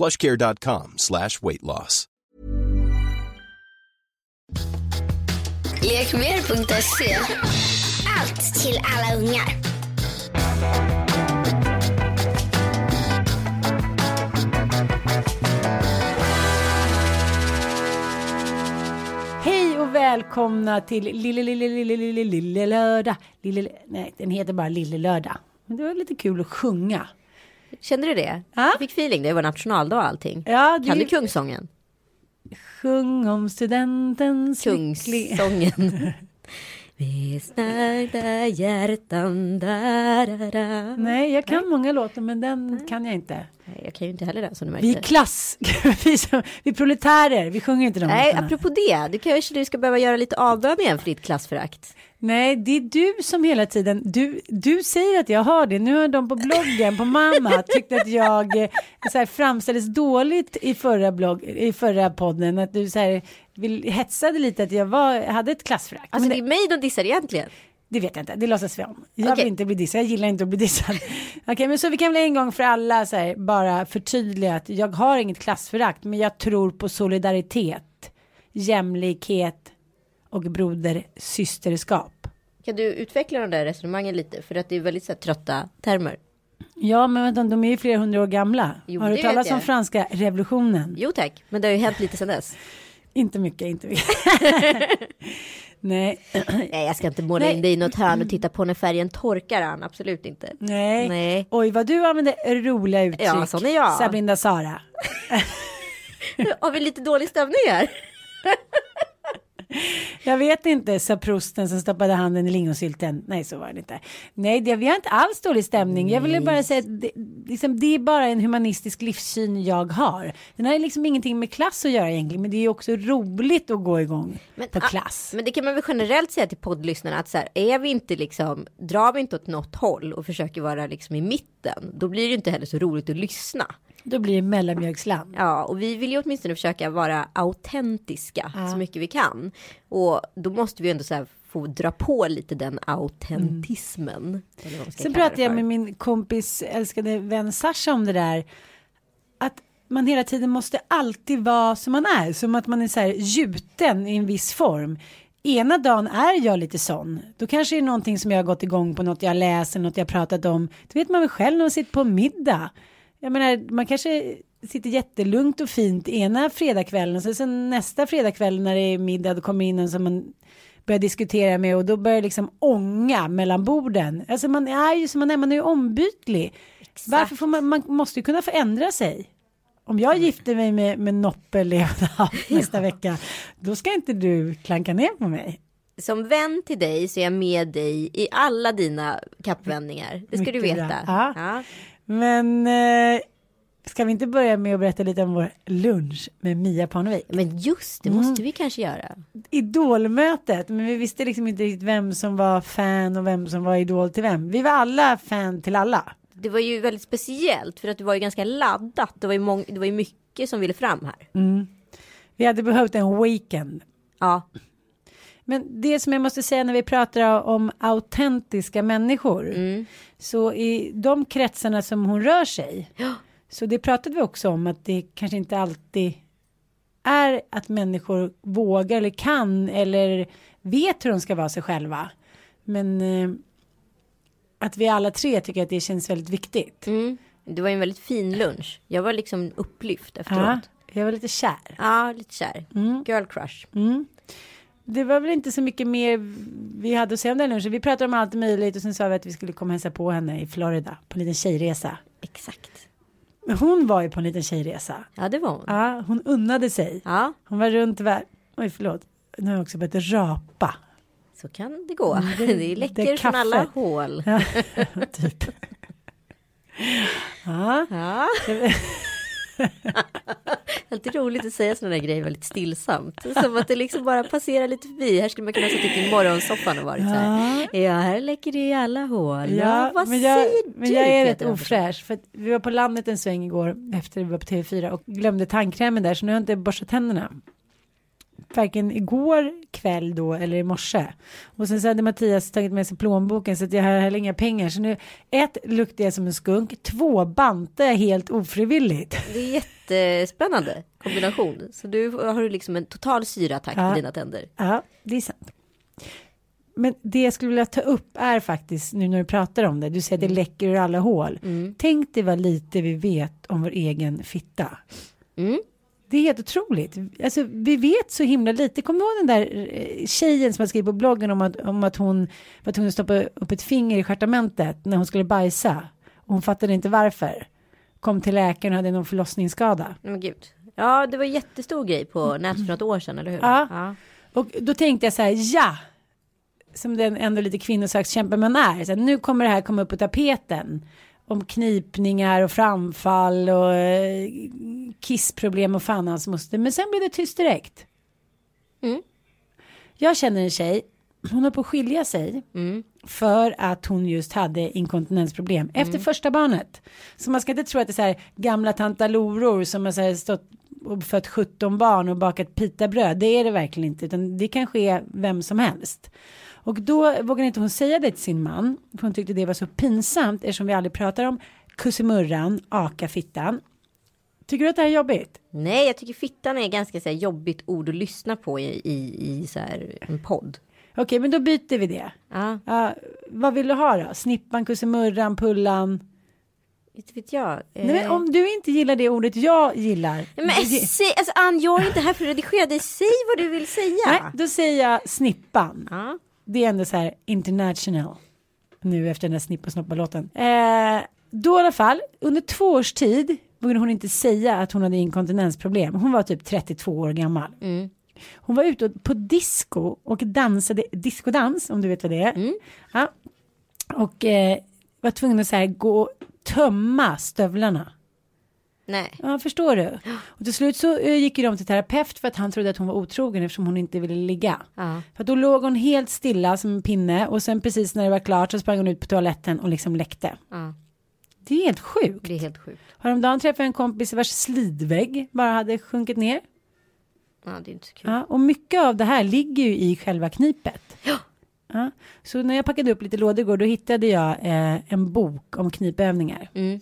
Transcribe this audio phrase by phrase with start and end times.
[0.00, 2.06] plushcare.com slash weight loss.
[5.82, 7.16] Lekmer.se
[8.18, 9.48] Allt till alla ungar.
[19.44, 23.16] Hej och välkomna till Lille Lille Lille Lille Lille Lördag.
[23.42, 25.36] Lille, nej, den heter bara Lille Lördag.
[25.66, 27.08] Men det var lite kul att sjunga.
[27.80, 28.42] Kände du det?
[28.54, 28.62] Ja.
[28.62, 30.42] Jag fick feeling, det var nationaldag och allting.
[30.46, 31.68] Ja, det Kan du kungsången?
[32.82, 34.62] Sjung om studentens.
[34.64, 36.12] Kungssången.
[36.96, 40.96] Vi snärjda hjärtan där.
[40.96, 43.46] Nej, jag kan många låtar men den kan jag inte.
[43.64, 45.08] Nej, jag kan ju inte heller det som du Vi är märkte.
[45.08, 45.58] klass,
[46.04, 48.46] vi, som, vi är proletärer, vi sjunger inte de Nej, låtarna.
[48.46, 51.94] apropå det, du kanske du ska behöva göra lite avbön igen för ditt klassförakt.
[52.22, 55.78] Nej, det är du som hela tiden, du, du säger att jag har det.
[55.78, 58.70] Nu har de på bloggen, på mamma, tyckt att jag eh,
[59.12, 62.58] så här, framställdes dåligt i förra, blogg, i förra podden.
[62.58, 63.22] Att du så här,
[63.54, 66.06] vill, hetsade lite att jag var, hade ett klassförakt.
[66.10, 67.48] Alltså Men det är mig de dissar egentligen.
[67.88, 69.04] Det vet jag inte, det låtsas vi om.
[69.14, 69.44] Jag Okej.
[69.44, 70.96] vill inte bli dissad, jag gillar inte att bli dissad.
[71.46, 74.68] Okej, men så vi kan väl en gång för alla så här, bara förtydliga att
[74.68, 78.12] jag har inget klassförakt, men jag tror på solidaritet,
[78.52, 79.72] jämlikhet
[80.30, 82.26] och broder-systerskap.
[82.64, 84.42] Kan du utveckla de där resonemangen lite?
[84.42, 86.16] För att det är väldigt så här, trötta termer.
[86.74, 88.80] Ja, men vänta, de är ju flera hundra år gamla.
[88.86, 90.94] Jo, har du talat om franska revolutionen?
[90.98, 92.56] Jo tack, men det har ju hänt lite sedan dess.
[93.12, 94.04] Inte mycket, inte mycket.
[95.80, 96.18] nej,
[96.70, 97.54] Nej, jag ska inte måla Nej.
[97.54, 100.52] in dig i något hörn och titta på när färgen torkar Ann, absolut inte.
[100.58, 101.08] nej.
[101.08, 101.46] Nej.
[101.50, 103.28] Oj, vad du använder roliga uttryck.
[103.28, 103.92] Ja, sån är jag.
[103.98, 104.82] Sablinda Sara.
[106.60, 107.90] Har vi lite dålig stämning här?
[110.22, 113.24] Jag vet inte, sa prosten som stoppade handen i lingonsylten.
[113.26, 114.00] Nej, så var det inte.
[114.34, 116.10] Nej, det, vi har inte alls dålig stämning.
[116.10, 117.10] Jag ville bara säga att det,
[117.46, 120.32] liksom, det är bara en humanistisk livssyn jag har.
[120.56, 123.84] Den har liksom ingenting med klass att göra egentligen, men det är också roligt att
[123.84, 125.32] gå igång på ah, klass.
[125.36, 128.16] Men det kan man väl generellt säga till poddlyssnarna att så här, är vi inte
[128.16, 132.28] liksom, drar vi inte åt något håll och försöker vara liksom i mitten, då blir
[132.28, 133.66] det inte heller så roligt att lyssna.
[134.04, 135.34] Då blir det mellanmjölksland.
[135.38, 139.52] Ja, och vi vill ju åtminstone försöka vara autentiska så mycket vi kan.
[139.88, 144.42] Och då måste vi ändå så här få dra på lite den autentismen.
[144.58, 148.44] Ska Sen pratade jag med min kompis älskade vän Sasha om det där.
[149.38, 149.54] Att
[149.88, 152.32] man hela tiden måste alltid vara som man är.
[152.32, 154.98] Som att man är så här gjuten i en viss form.
[155.42, 157.20] Ena dagen är jag lite sån.
[157.38, 159.02] Då kanske det är någonting som jag har gått igång på.
[159.02, 160.68] Något jag läser, något jag pratat om.
[160.92, 162.70] Det vet man väl själv när man sitter på middag.
[163.20, 164.36] Jag menar, man kanske
[164.68, 167.16] sitter jättelugnt och fint ena fredagskvällen.
[167.16, 169.34] Och så sen nästa fredagkväll när det är middag.
[169.34, 170.32] Då kommer in en som man
[170.86, 174.24] börjar diskutera med och då börjar liksom ånga mellan borden.
[174.28, 176.54] Alltså man är ju som man är, man är ju ombytlig.
[177.06, 179.30] Varför får man, man måste ju kunna få ändra sig.
[179.84, 181.64] Om jag gifter mig med, med Noppe
[182.48, 183.16] nästa vecka,
[183.60, 185.60] då ska inte du klanka ner på mig.
[185.98, 190.22] Som vän till dig så är jag med dig i alla dina kappvändningar.
[190.30, 190.86] Det ska du Mycket bra.
[190.86, 191.32] veta.
[191.36, 191.62] Ja.
[192.10, 193.20] Men eh,
[193.86, 197.24] ska vi inte börja med att berätta lite om vår lunch med Mia Parnevik?
[197.28, 198.22] Men just det Mm.
[198.24, 199.16] måste vi kanske göra.
[199.50, 203.76] Idolmötet, men vi visste liksom inte riktigt vem som var fan och vem som var
[203.76, 204.48] idol till vem.
[204.50, 206.12] Vi var alla fan till alla.
[206.32, 209.14] Det var ju väldigt speciellt för att det var ju ganska laddat.
[209.14, 211.28] Det var ju, mång- det var ju mycket som ville fram här.
[212.36, 213.82] Vi hade behövt en weekend.
[214.18, 214.42] Ja,
[215.50, 219.54] Men det som jag måste säga när vi pratar om autentiska människor.
[220.18, 222.90] Så i de kretsarna som hon rör sig.
[223.48, 226.12] Så det pratade vi också om att det kanske inte alltid
[227.02, 230.26] är att människor vågar eller kan eller
[230.62, 232.10] vet hur de ska vara sig själva.
[232.64, 233.30] Men eh,
[234.58, 236.86] att vi alla tre tycker att det känns väldigt viktigt.
[237.44, 238.80] Det var en väldigt fin lunch.
[238.86, 240.70] Jag var liksom upplyft Ja, efteråt.
[240.92, 241.74] jag var lite kär.
[241.78, 242.66] Ja, lite kär.
[242.74, 243.04] Mm.
[243.06, 243.66] Girl crush.
[244.90, 246.18] Det var väl inte så mycket mer
[246.82, 247.72] vi hade att säga om den lunchen.
[247.72, 249.90] Vi pratade om allt möjligt och sen sa vi att vi skulle komma och hälsa
[249.90, 251.98] på henne i Florida på en liten tjejresa.
[252.20, 252.70] Exakt.
[253.46, 254.94] Men hon var ju på en liten tjejresa.
[255.14, 255.64] Ja, det var hon.
[255.66, 257.00] Ja, hon unnade sig.
[257.04, 258.28] Ja, Hon var runt världen.
[258.56, 259.00] Oj, förlåt.
[259.38, 260.74] Nu har jag också börjat rapa.
[261.40, 262.14] så kan det gå.
[262.14, 264.22] det- Det, det är läcker från alla hål.
[264.26, 264.40] Ja,
[265.12, 265.44] typ.
[267.44, 268.28] Ja, Ja.
[270.92, 273.26] Alltid roligt att säga sådana grejer väldigt stillsamt.
[273.42, 275.20] Som att det liksom bara passerar lite förbi.
[275.20, 277.68] Här skulle man kunna ha suttit i morgonsoffan och varit så här.
[277.72, 279.50] Ja, här läcker det i alla hål.
[279.50, 280.94] Ja, vad men jag, säger men du?
[280.94, 282.04] jag är rätt ofräsch.
[282.04, 285.46] För vi var på landet en sväng igår efter vi var på TV4 och glömde
[285.46, 287.30] tandkrämen där så nu har jag inte borstat tänderna.
[288.54, 291.06] Varken igår kväll då eller i morse.
[291.56, 294.34] Och sen så hade Mattias tagit med sig plånboken så att jag har heller inga
[294.34, 294.68] pengar.
[294.68, 294.96] Så nu
[295.30, 296.82] ett luktar jag som en skunk.
[296.82, 299.16] Två bantar jag helt ofrivilligt.
[299.32, 301.68] Det är jättespännande kombination.
[301.72, 303.88] Så du har du liksom en total syraattack Ja.
[303.90, 304.44] på dina tänder.
[304.56, 305.50] Ja, det är sant.
[306.76, 309.88] Men det jag skulle vilja ta upp är faktiskt nu när du pratar om det.
[309.88, 311.38] Du säger att det läcker ur alla hål.
[311.78, 314.78] Tänk dig vad lite vi vet om vår egen fitta.
[315.36, 315.60] Mm.
[316.10, 316.96] Det är helt otroligt.
[317.24, 318.82] Alltså, vi vet så himla lite.
[318.82, 319.68] Kommer du ihåg den där
[320.00, 322.28] eh, tjejen som har skrivit på bloggen om att, om att hon
[322.64, 325.88] var tvungen att stoppa upp ett finger i stjärtamentet när hon skulle bajsa.
[326.16, 327.46] Och hon fattade inte varför.
[328.00, 329.94] Kom till läkaren och hade någon förlossningsskada.
[330.02, 330.46] Men gud.
[330.74, 333.38] Ja, det var en jättestor grej på nätet för något år sedan, eller hur?
[333.42, 333.68] Ja.
[333.70, 333.94] ja.
[334.32, 335.76] Och då tänkte jag så här, ja,
[336.74, 339.88] som den ändå lite kvinnosakskämpe man är, så här, nu kommer det här komma upp
[339.88, 340.84] på tapeten.
[341.30, 344.30] Om knipningar och framfall och eh,
[345.00, 346.58] kissproblem och fan hans moster.
[346.58, 347.86] Men sen blev det tyst direkt.
[348.82, 349.02] Mm.
[349.98, 350.82] Jag känner en tjej,
[351.30, 352.42] hon har på att skilja sig.
[352.54, 352.82] Mm.
[353.04, 356.82] För att hon just hade inkontinensproblem efter första barnet.
[357.16, 360.00] Så man ska inte tro att det är så här gamla tantaloror som har så
[360.00, 360.50] här stått
[360.84, 363.18] och fött 17 barn och bakat pitabröd.
[363.18, 364.06] Det är det verkligen inte.
[364.06, 366.10] Utan det kan ske vem som helst.
[366.64, 368.76] Och då vågade inte hon säga det till sin man.
[368.92, 371.40] För hon tyckte det var så pinsamt eftersom vi aldrig pratar om
[371.76, 373.60] kussimurran, akafittan.
[374.46, 375.40] Tycker du att det här är jobbigt?
[375.50, 379.28] Nej, jag tycker fittan är ganska så här, jobbigt ord att lyssna på i, i,
[379.42, 380.58] i så här, en podd.
[380.96, 382.12] Okej, men då byter vi det.
[382.32, 382.94] Ja, Ja,
[383.30, 384.14] vad vill du ha då?
[384.14, 386.00] Snippan, kussimurran, pullan?
[387.00, 387.62] inte vet jag.
[387.74, 390.24] Nej, men om du inte gillar det ordet jag gillar.
[390.36, 390.50] Men
[390.86, 392.78] säg, alltså Ann, jag är inte här för att redigera dig.
[392.78, 393.96] Säg vad du vill säga.
[394.06, 395.88] Nej, då säger jag snippan.
[395.90, 396.18] Ja.
[396.52, 398.16] Det är ändå så här international.
[398.80, 400.30] Nu efter den där snipp och snoppa-låten.
[400.34, 404.82] Eh, då i alla fall, under två års tid vågade hon inte säga att hon
[404.82, 405.94] hade inkontinensproblem.
[405.94, 407.50] Hon var typ 32 år gammal.
[408.36, 412.32] Hon var ute på disco och dansade, discodans om du vet vad det är.
[412.92, 413.10] Ja.
[413.94, 414.58] Och eh,
[415.00, 416.10] var tvungen att så här gå och
[416.42, 417.92] tömma stövlarna.
[418.90, 419.10] Nej.
[419.22, 419.98] Ja, förstår du?
[420.28, 422.76] Och till slut så eh, gick ju de till terapeut för att han trodde att
[422.76, 424.62] hon var otrogen eftersom hon inte ville ligga.
[424.74, 425.02] Ja.
[425.16, 428.18] För då låg hon helt stilla som en pinne och sen precis när det var
[428.18, 430.36] klart så sprang hon ut på toaletten och liksom läckte.
[430.50, 430.74] Ja,
[431.38, 432.26] Det är helt sjukt.
[432.28, 432.80] det är helt sjukt.
[432.98, 436.40] Häromdagen träffade jag en kompis vars slidvägg bara hade sjunkit ner.
[437.44, 438.10] Ja, det är inte så kul.
[438.10, 440.96] Ja, och mycket av det här ligger ju i själva knipet.
[441.02, 441.16] Ja.
[441.72, 441.90] Ja,
[442.22, 446.50] så när jag packade upp lite lådor då hittade jag eh, en bok om knipövningar.
[446.54, 446.80] Mm.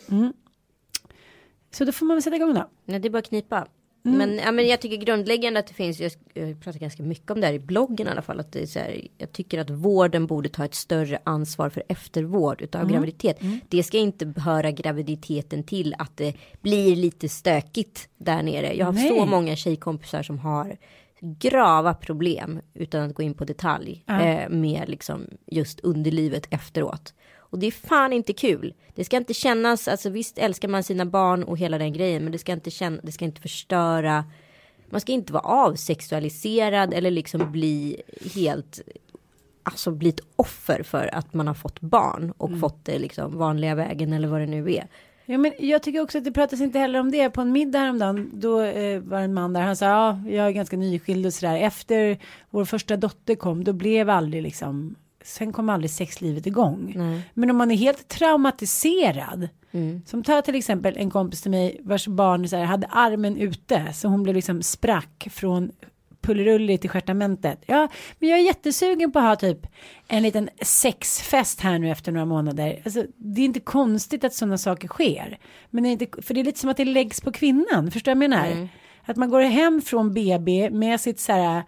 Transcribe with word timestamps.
Så 1.70 1.84
då 1.84 1.92
får 1.92 2.06
man 2.06 2.16
väl 2.16 2.22
sätta 2.22 2.36
igång 2.36 2.54
då. 2.54 2.70
Nej, 2.84 2.98
det 3.00 3.08
är 3.08 3.10
bara 3.10 3.22
knipa. 3.22 3.66
Mm. 4.04 4.18
Men, 4.18 4.38
ja, 4.38 4.52
men 4.52 4.68
jag 4.68 4.80
tycker 4.80 4.96
grundläggande 4.96 5.60
att 5.60 5.66
det 5.66 5.74
finns, 5.74 6.00
jag, 6.00 6.12
pratar 6.60 6.80
ganska 6.80 7.02
mycket 7.02 7.30
om 7.30 7.40
det 7.40 7.46
här 7.46 7.54
i 7.54 7.58
bloggen 7.58 8.06
i 8.06 8.10
alla 8.10 8.22
fall, 8.22 8.40
att 8.40 8.52
det 8.52 8.62
är 8.62 8.66
så 8.66 8.78
här, 8.78 9.08
jag 9.18 9.32
tycker 9.32 9.58
att 9.58 9.70
vården 9.70 10.26
borde 10.26 10.48
ta 10.48 10.64
ett 10.64 10.74
större 10.74 11.18
ansvar 11.24 11.70
för 11.70 11.82
eftervård 11.88 12.62
utav 12.62 12.80
Mm. 12.80 12.92
graviditet. 12.92 13.38
Det 13.68 13.82
ska 13.82 13.98
inte 13.98 14.32
höra 14.36 14.70
graviditeten 14.70 15.62
till 15.62 15.94
att 15.98 16.16
det 16.16 16.34
blir 16.60 16.96
lite 16.96 17.28
stökigt 17.28 18.08
där 18.16 18.42
nere. 18.42 18.74
Jag 18.74 18.86
har 18.86 18.92
Nej. 18.92 19.08
så 19.08 19.26
många 19.26 19.56
tjejkompisar 19.56 20.22
som 20.22 20.38
har 20.38 20.76
grava 21.20 21.94
problem 21.94 22.60
utan 22.74 23.02
att 23.10 23.14
gå 23.14 23.22
in 23.22 23.34
på 23.34 23.44
detalj 23.44 24.04
eh, 24.08 24.48
med 24.48 24.84
liksom 24.88 25.26
just 25.46 25.80
underlivet 25.80 26.46
efteråt. 26.50 27.14
Och 27.50 27.58
det 27.58 27.66
är 27.66 27.70
fan 27.70 28.12
inte 28.12 28.32
kul. 28.32 28.74
Det 28.94 29.04
ska 29.04 29.16
inte 29.16 29.34
kännas, 29.34 29.88
alltså 29.88 30.10
visst 30.10 30.38
älskar 30.38 30.68
man 30.68 30.82
sina 30.82 31.06
barn 31.06 31.42
och 31.42 31.58
hela 31.58 31.78
den 31.78 31.92
grejen, 31.92 32.22
men 32.22 32.32
det 32.32 32.38
ska 32.38 32.52
inte 32.52 32.70
känna, 32.70 33.00
det 33.02 33.12
ska 33.12 33.24
inte 33.24 33.40
förstöra. 33.40 34.24
Man 34.90 35.00
ska 35.00 35.12
inte 35.12 35.32
vara 35.32 35.42
avsexualiserad 35.42 36.94
eller 36.94 37.10
liksom 37.10 37.52
bli 37.52 38.02
helt, 38.34 38.80
alltså 39.62 39.90
bli 39.90 40.08
ett 40.08 40.20
offer 40.36 40.82
för 40.82 41.14
att 41.14 41.34
man 41.34 41.46
har 41.46 41.54
fått 41.54 41.80
barn 41.80 42.32
och 42.36 42.60
fått 42.60 42.84
det 42.84 42.98
liksom 42.98 43.38
vanliga 43.38 43.74
vägen 43.74 44.12
eller 44.12 44.28
vad 44.28 44.40
det 44.40 44.46
nu 44.46 44.72
är. 44.72 44.88
Ja, 45.30 45.38
men 45.38 45.52
jag 45.58 45.82
tycker 45.82 46.00
också 46.00 46.18
att 46.18 46.24
det 46.24 46.32
pratas 46.32 46.60
inte 46.60 46.78
heller 46.78 47.00
om 47.00 47.10
det. 47.10 47.30
På 47.30 47.40
en 47.40 47.52
middag 47.52 47.78
häromdagen, 47.78 48.30
då 48.32 48.62
eh, 48.62 49.00
var 49.00 49.20
en 49.20 49.34
man 49.34 49.52
där, 49.52 49.60
han 49.60 49.76
sa, 49.76 49.86
ja, 49.86 50.18
jag 50.30 50.46
är 50.46 50.50
ganska 50.50 50.76
nyskild 50.76 51.26
och 51.26 51.34
sådär. 51.34 51.56
Efter 51.56 52.18
vår 52.50 52.64
första 52.64 52.96
dotter 52.96 53.34
kom, 53.34 53.64
då 53.64 53.72
blev 53.72 54.10
aldrig 54.10 54.42
liksom, 54.42 54.94
sen 55.24 55.52
kom 55.52 55.68
aldrig 55.68 55.90
sexlivet 55.90 56.46
igång. 56.46 56.92
Nej. 56.96 57.20
Men 57.34 57.50
om 57.50 57.56
man 57.56 57.70
är 57.70 57.76
helt 57.76 58.08
traumatiserad, 58.08 59.48
som 60.06 60.22
tar 60.22 60.42
till 60.42 60.54
exempel 60.54 60.96
en 60.96 61.10
kompis 61.10 61.42
till 61.42 61.50
mig 61.50 61.80
vars 61.82 62.06
barn 62.06 62.48
så 62.48 62.56
här, 62.56 62.64
hade 62.64 62.86
armen 62.86 63.36
ute, 63.36 63.92
så 63.92 64.08
hon 64.08 64.22
blev 64.22 64.36
liksom 64.36 64.62
sprack 64.62 65.28
från 65.30 65.70
pullerulli 66.20 66.78
till 66.78 66.90
stjärtamentet. 66.90 67.62
Ja, 67.66 67.88
men 68.18 68.28
jag 68.28 68.38
är 68.38 68.42
jättesugen 68.42 69.12
på 69.12 69.18
att 69.18 69.24
ha 69.24 69.36
typ 69.36 69.66
en 70.08 70.22
liten 70.22 70.48
sexfest 70.62 71.60
här 71.60 71.78
nu 71.78 71.90
efter 71.90 72.12
några 72.12 72.26
månader. 72.26 72.82
Alltså, 72.84 73.04
det 73.16 73.40
är 73.40 73.44
inte 73.44 73.60
konstigt 73.60 74.24
att 74.24 74.34
sådana 74.34 74.58
saker 74.58 74.88
sker. 74.88 75.38
Men 75.70 75.82
det 75.82 75.88
är 75.88 75.92
inte, 75.92 76.22
för 76.22 76.34
det 76.34 76.40
är 76.40 76.44
lite 76.44 76.60
som 76.60 76.70
att 76.70 76.76
det 76.76 76.84
läggs 76.84 77.20
på 77.20 77.32
kvinnan, 77.32 77.90
förstår 77.90 78.14
du 78.14 78.18
vad 78.18 78.24
jag 78.24 78.30
menar? 78.30 78.68
Att 79.04 79.16
man 79.16 79.30
går 79.30 79.40
hem 79.40 79.82
från 79.82 80.14
BB 80.14 80.70
med 80.70 81.00
sitt 81.00 81.20
så 81.20 81.32
här 81.32 81.62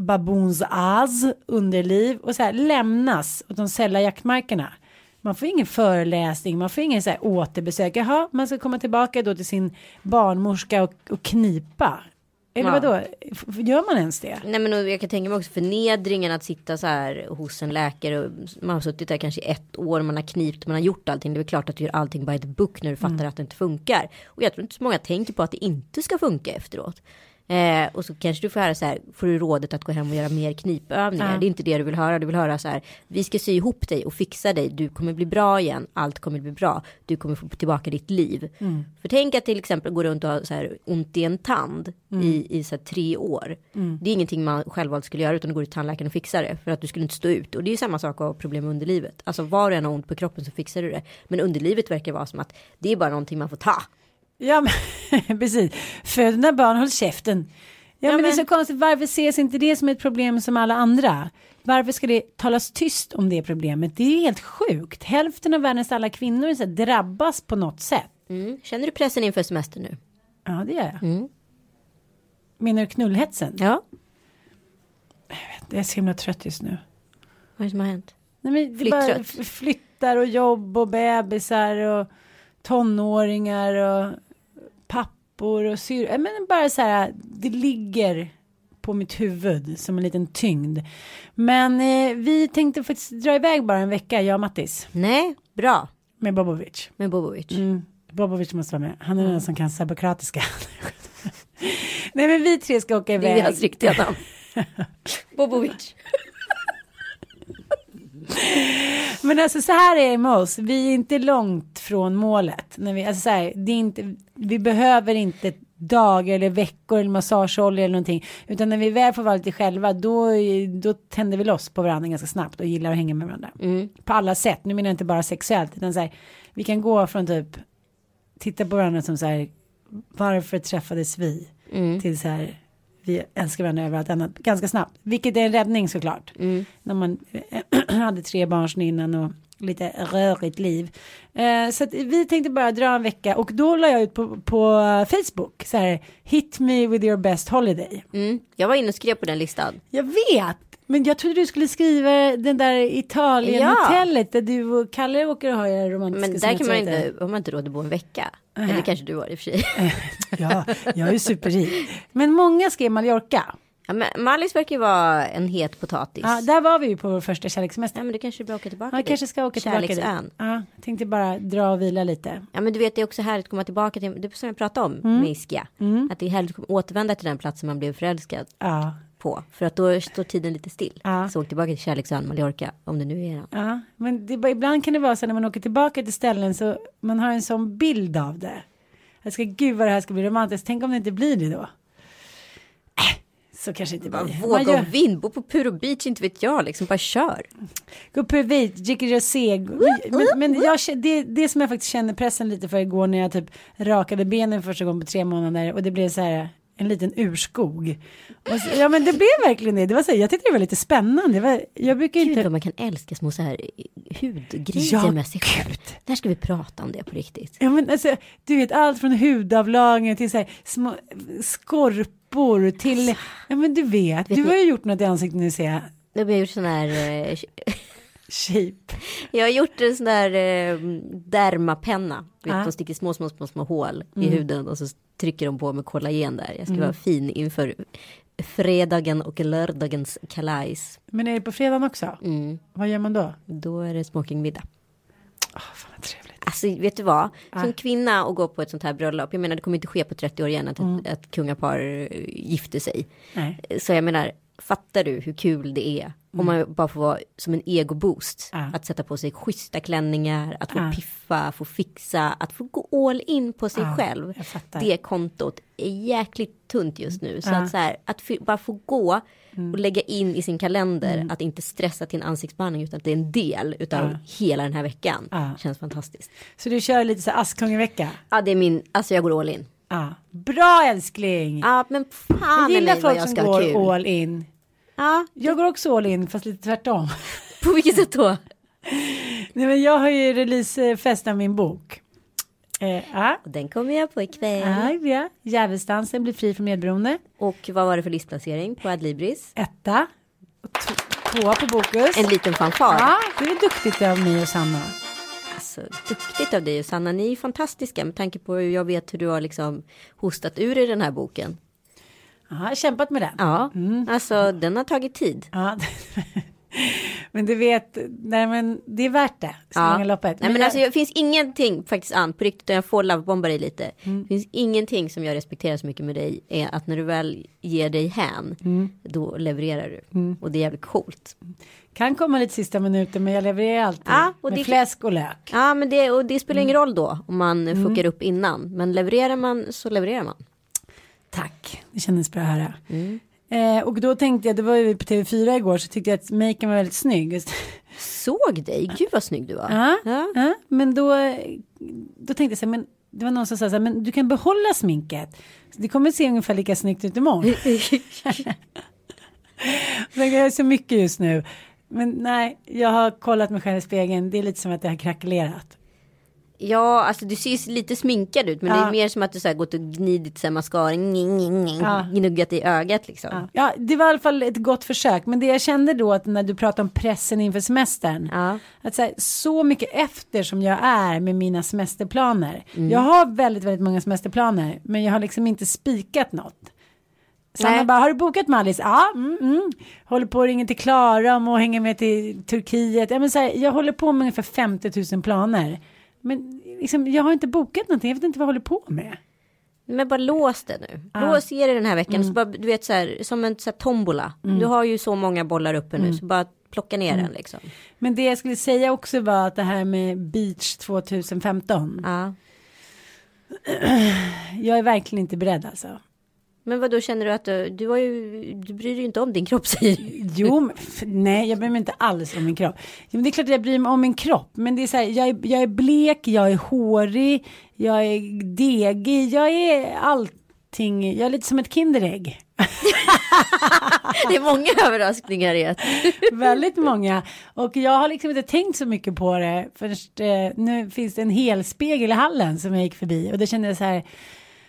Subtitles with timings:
[0.00, 4.72] baboons az underliv och så här lämnas åt de sälla jaktmarkerna.
[5.20, 7.96] Man får ingen föreläsning, man får ingen så här återbesök.
[7.96, 12.00] Jaha, man ska komma tillbaka då till sin barnmorska och, och knipa.
[12.54, 12.72] Eller Ja.
[12.80, 13.00] vadå,
[13.62, 14.38] gör man ens det?
[14.44, 18.18] Nej men jag kan tänka mig också förnedringen att sitta så här hos en läkare
[18.18, 18.30] och
[18.62, 21.32] man har suttit där kanske ett år, man har knipt, man har gjort allting.
[21.34, 23.36] Det är väl klart att du gör allting by the book när du fattar att
[23.36, 24.08] det inte funkar.
[24.26, 27.02] Och jag tror inte så många tänker på att det inte ska funka efteråt.
[27.50, 30.10] Eh, och så kanske du får höra så här, får du rådet att gå hem
[30.10, 31.32] och göra mer knipövningar.
[31.32, 31.38] Ja.
[31.38, 33.52] Det är inte det du vill höra, du vill höra så här, vi ska sy
[33.52, 37.16] ihop dig och fixa dig, du kommer bli bra igen, allt kommer bli bra, du
[37.16, 38.48] kommer få tillbaka ditt liv.
[39.00, 41.92] För tänk att till exempel gå runt och ha så här ont i en tand
[42.22, 43.56] i, i så här tre år.
[44.02, 46.56] Det är ingenting man självvalt skulle göra utan du går till tandläkaren och fixar det
[46.64, 47.54] för att du skulle inte stå ut.
[47.54, 49.22] Och det är samma sak att ha problem med underlivet.
[49.24, 51.02] Alltså var du än har ont på kroppen så fixar du det.
[51.28, 53.82] Men underlivet verkar vara som att det är bara någonting man får ta.
[54.40, 54.66] Ja,
[55.26, 55.72] men precis.
[56.04, 57.50] Föd dina barn, håll käften.
[57.98, 60.74] Ja, men, det är så konstigt, varför ses inte det som ett problem som alla
[60.74, 61.30] andra?
[61.62, 63.96] Varför ska det talas tyst om det problemet?
[63.96, 65.04] Det är helt sjukt.
[65.04, 68.10] Hälften av världens alla kvinnor så drabbas på något sätt.
[68.28, 68.58] Mm.
[68.62, 69.96] Känner du pressen inför semester nu?
[70.44, 71.02] Ja, det gör jag.
[71.02, 71.28] Mm.
[72.58, 73.54] Menar du knullhetsen?
[73.58, 73.82] Ja.
[75.70, 76.78] Jag är så himla trött just nu.
[77.56, 78.14] Vad är det som har hänt?
[78.40, 79.36] Nej, men det är bara Flytttrött.
[79.40, 82.06] f- flyttar och jobb och bebisar och
[82.62, 84.12] tonåringar och
[85.40, 86.06] pappor och syr.
[86.10, 88.28] Ja, Men bara så här, det ligger
[88.80, 90.78] på mitt huvud som en liten tyngd.
[91.34, 95.88] Men eh, vi tänkte faktiskt dra iväg bara en vecka, jag och Mattis, Nej, bra.
[96.18, 96.90] med Bobovic.
[96.96, 97.50] Med Bobovic.
[97.50, 97.82] Mm.
[98.12, 98.96] Bobovic måste vara med.
[99.00, 100.42] Han är den som kan serbokratiska.
[102.14, 103.38] Nej men vi tre ska åka Det iväg.
[103.38, 104.16] är hans riktiga namn.
[105.36, 105.94] Bobovic.
[109.22, 110.58] Men alltså så här är det med oss.
[110.58, 112.78] Vi är inte långt från målet.
[112.78, 117.10] När vi, alltså så här, det är inte, vi behöver inte dagar eller veckor eller
[117.10, 118.24] massageolja eller någonting.
[118.46, 120.28] Utan när vi väl får vara lite själva då,
[120.82, 123.50] då tänder vi loss på varandra ganska snabbt och gillar att hänga med varandra.
[124.04, 124.64] På alla sätt.
[124.64, 125.76] Nu menar jag inte bara sexuellt.
[125.76, 126.14] Utan så här,
[126.54, 127.56] vi kan gå från typ
[128.38, 129.48] titta på varandra som så här
[130.08, 131.48] varför träffades vi?
[132.00, 132.59] Till så här
[133.10, 134.98] vi älskar varandra över allt annat ganska snabbt.
[135.02, 136.32] Vilket är en räddning såklart.
[136.82, 140.90] När man eh, hade tre barn innan och lite rörigt liv.
[141.34, 144.80] Eh, så vi tänkte bara dra en vecka och då la jag ut på, på
[145.10, 148.04] Facebook så här hit me with your best holiday.
[148.12, 148.40] Mm.
[148.56, 149.80] Jag var inne och skrev på den listan.
[149.90, 150.69] Jag vet.
[150.90, 155.58] Men jag trodde du skulle skriva den där Italien-hotellet där du och Kalle åker och
[155.58, 157.88] har era romantiska Men där kan man inte, har man inte råd att bo en
[157.88, 158.30] vecka.
[158.56, 159.64] Eller kanske du har i och för sig.
[160.38, 161.90] Ja, jag är ju superrik.
[162.12, 163.54] Men många skrev Mallorca.
[163.86, 166.22] Ja, men Mallis verkar ju vara en het potatis.
[166.26, 167.98] Ja, där var vi ju på vår första kärlekssemester.
[168.00, 170.04] Ja men det kanske att åka tillbaka Ja, jag kanske ska åka tillbaka dit.
[170.38, 172.46] Ja, tänkte bara dra och vila lite.
[172.52, 174.56] Ja men du vet det är också härligt att komma tillbaka till, det som jag
[174.56, 175.20] pratade om Mm.
[175.20, 175.66] med Ischia.
[176.10, 179.42] Att det är härligt att återvända till den platsen man blev förälskad Ja, på.
[179.50, 181.00] För att då står tiden lite still.
[181.04, 181.28] Ja.
[181.28, 183.46] Så åk tillbaka till Kärleksön, Mallorca, om det nu är den.
[183.50, 183.80] ja.
[183.96, 186.78] men det, bara- ibland kan det vara så när man åker tillbaka till ställen så
[187.00, 188.62] man har en sån bild av det.
[189.22, 190.66] Jag ska, gud vad det här ska bli romantiskt.
[190.66, 191.60] Tänk om det inte blir det då.
[191.60, 193.18] Äh,
[193.58, 194.20] så kanske inte blir.
[194.20, 197.42] Man Våga gör- och vind, bo på Puro Beach, inte vet jag, liksom bara kör.
[198.14, 199.58] Gå på vit, dricker rosé.
[200.10, 203.32] Men, men jag, det, det som jag faktiskt kände pressen lite för igår när jag
[203.32, 206.48] typ rakade benen första gången på tre månader och det blev så här
[206.80, 207.98] en liten urskog.
[208.48, 209.86] Så, ja men det blev verkligen det.
[209.86, 211.40] det var så, jag tyckte det var lite spännande.
[211.40, 212.42] Var, jag brukar Gud inte...
[212.42, 213.56] vad man kan älska små så här
[214.20, 215.74] hudgrejer Ja, med sig själv.
[216.06, 217.56] När ska vi prata om det på riktigt?
[217.60, 220.94] Ja men alltså, du vet allt från hudavlagring till så här, små
[221.42, 223.14] skorpor till,
[223.48, 225.80] ja men du vet, du ni- har ju gjort något i ansiktet nu ser jag.
[226.12, 226.88] Jag har gjort sån här,
[227.28, 227.38] eh,
[228.28, 228.94] Shape.
[229.30, 230.78] jag har gjort en sån där eh,
[231.26, 232.24] dermapenna.
[232.44, 232.62] Vet, Ja.
[232.64, 234.86] De sticker små, små, små, små hål i huden och så
[235.20, 236.54] trycker de på med kollagen där.
[236.58, 237.74] Jag ska vara fin inför
[238.38, 241.00] fredagen och lördagens kalajs.
[241.06, 242.18] Men är det på fredagen också?
[242.22, 242.58] Mm.
[242.72, 243.34] Vad gör man då?
[243.46, 244.62] Då är det smokingmiddag.
[245.54, 246.36] Åh, fan vad trevligt.
[246.40, 247.28] Alltså vet du vad?
[247.52, 249.32] Som kvinna och gå på ett sånt här bröllop.
[249.32, 251.78] Jag menar det kommer inte ske på 30 år igen att ett, ett kungapar
[252.28, 253.08] gifter sig.
[253.34, 253.60] Nej.
[253.80, 256.12] Så jag menar, fattar du hur kul det är?
[256.36, 258.48] Om man bara får vara som en egoboost.
[258.52, 258.70] Ja.
[258.74, 260.92] Att sätta på sig schyssta klänningar, att få Ja.
[260.94, 264.34] piffa, få fixa, att få gå all in på sig Ja, själv.
[264.80, 267.40] Det kontot är jäkligt tunt just nu.
[267.42, 269.20] Så att så här, att bara få gå
[269.72, 273.10] och lägga in i sin kalender att inte stressa till en ansiktsbehandling utan att det
[273.10, 275.28] är en del utav hela den här veckan.
[275.58, 276.30] Känns fantastiskt.
[276.56, 278.08] Så du kör lite så här Askungevecka?
[278.30, 279.66] Ja, det är min, alltså jag går all in.
[279.88, 280.14] Ja.
[280.30, 281.58] Bra älskling!
[281.58, 284.44] Ja, men fan jag gillar folk jag som går all in.
[285.00, 287.08] Ja, Jag går också all in fast lite tvärtom.
[287.62, 288.36] på vilket sätt då?
[289.52, 292.02] Nej, men jag har ju releasefest av min bok.
[292.80, 293.40] Eh, ja.
[293.44, 294.60] Den kommer jag på ikväll.
[295.02, 295.28] Ja, ja.
[295.42, 297.18] Djävulsdansen blir fri från medberoende.
[297.38, 299.52] Och vad var det för listplacering på Adlibris?
[299.54, 300.06] Etta.
[300.62, 300.78] Och
[301.32, 302.16] tvåa på Bokus.
[302.16, 302.96] En liten fanfar.
[302.98, 304.82] Ja, det är duktigt av mig och Sanna.
[305.54, 307.12] Alltså, duktigt av dig och Sanna.
[307.12, 309.82] Ni är fantastiska med tanke på hur jag vet hur du har liksom
[310.16, 311.56] hostat ur i den här boken.
[312.50, 313.34] Ja, jag har kämpat med den.
[313.38, 313.70] Ja,
[314.12, 315.46] alltså den har tagit tid.
[315.52, 315.76] Ja.
[317.32, 319.54] men du vet, nej men det är värt det.
[319.74, 319.98] Ja.
[319.98, 320.06] Nej,
[320.40, 323.90] men jag- alltså, det finns ingenting faktiskt Ann, på riktigt, jag får lovebomba dig lite.
[324.02, 324.22] Mm.
[324.22, 327.46] Det finns ingenting som jag respekterar så mycket med dig är att när du väl
[327.60, 328.88] ger dig hän, Mm.
[329.02, 330.36] då levererar du.
[330.40, 331.36] Och det är jävligt coolt.
[331.94, 334.02] Kan komma lite sista minuten men jag levererar alltid.
[334.06, 335.50] Ja, och med det- fläsk och lök.
[335.52, 336.86] Ja, men det, och det spelar ingen Mm.
[336.86, 338.60] roll då om man fuckar upp innan.
[338.76, 340.34] Men levererar man så levererar man.
[341.30, 342.74] Tack, det kändes bra att höra.
[342.88, 343.20] Mm.
[343.50, 346.30] Eh, och då tänkte jag, det var ju på TV4 igår så tyckte jag att
[346.30, 347.42] maken var väldigt snygg.
[347.98, 349.70] Såg dig, gud vad snygg du var.
[349.70, 350.32] Ja, Ja.
[350.34, 351.14] ja, men då,
[352.16, 354.12] då tänkte jag så här, men det var någon som sa så här, men du
[354.12, 355.36] kan behålla sminket.
[355.76, 357.44] Det kommer se ungefär lika snyggt ut imorgon.
[360.14, 361.44] Jag är så mycket just nu.
[361.88, 364.30] Men nej, jag har kollat mig själv i spegeln.
[364.30, 365.76] Det är lite som att jag har krackelerat.
[366.62, 368.62] Ja, alltså du ser ju lite sminkad ut.
[368.62, 368.86] Men det Ja.
[368.86, 370.92] är mer som att du så här gått och gnidit så här mascara,
[371.82, 372.06] Ja.
[372.14, 373.30] gnuggat i ögat liksom.
[373.32, 373.48] Ja.
[373.52, 375.26] ja, det var i alla fall ett gott försök.
[375.26, 378.30] Men det jag kände då att när du pratade om pressen inför semestern.
[378.82, 382.64] Att så, här, så mycket efter som jag är med mina semesterplaner.
[382.74, 384.80] Jag har väldigt, väldigt många semesterplaner.
[384.84, 386.72] Men jag har liksom inte spikat något.
[387.54, 387.84] Sanna Nej.
[387.84, 388.82] bara, har du bokat med Alice?
[388.82, 389.70] Ja, mm, mm.
[390.04, 393.10] Håller på att ringa till Klara om att hänga med till Turkiet.
[393.10, 395.80] Ja, men så här, jag håller på med ungefär 50 000 planer.
[396.20, 399.16] Men liksom, jag har inte bokat någonting, jag vet inte vad jag håller på med.
[399.84, 401.20] Men bara lås det nu.
[401.20, 402.14] Lås ge det den här veckan.
[402.14, 402.26] Mm.
[402.26, 404.32] Så bara, du vet så här, som en så här, tombola.
[404.42, 406.10] Du har ju så många bollar uppe Mm.
[406.10, 406.16] nu.
[406.16, 407.60] Så bara plocka ner den liksom.
[407.98, 412.00] Men det jag skulle säga också var att det här med Beach 2015.
[412.04, 412.34] Ja.
[414.62, 416.00] Jag är verkligen inte beredd alltså.
[416.62, 419.32] Men vad då känner du att du, du har ju, du bryr dig inte om
[419.32, 420.30] din kropp säger du.
[420.36, 420.74] Jo, men
[421.24, 422.76] nej, jag bryr mig inte alls om min kropp.
[423.10, 424.96] Jo, det är klart att jag bryr mig om min kropp, men det är så
[424.96, 431.16] här, jag är, jag är blek, jag är hårig, jag är degig, jag är allting,
[431.16, 432.38] jag är lite som ett Kinderägg.
[434.28, 435.78] Det är många överraskningar i ett.
[436.32, 437.22] Väldigt många.
[437.54, 439.68] Och jag har liksom inte tänkt så mycket på det.
[439.74, 443.30] Först, eh, nu finns det en helspegel i hallen som jag gick förbi.
[443.32, 444.04] Och då kände jag så här.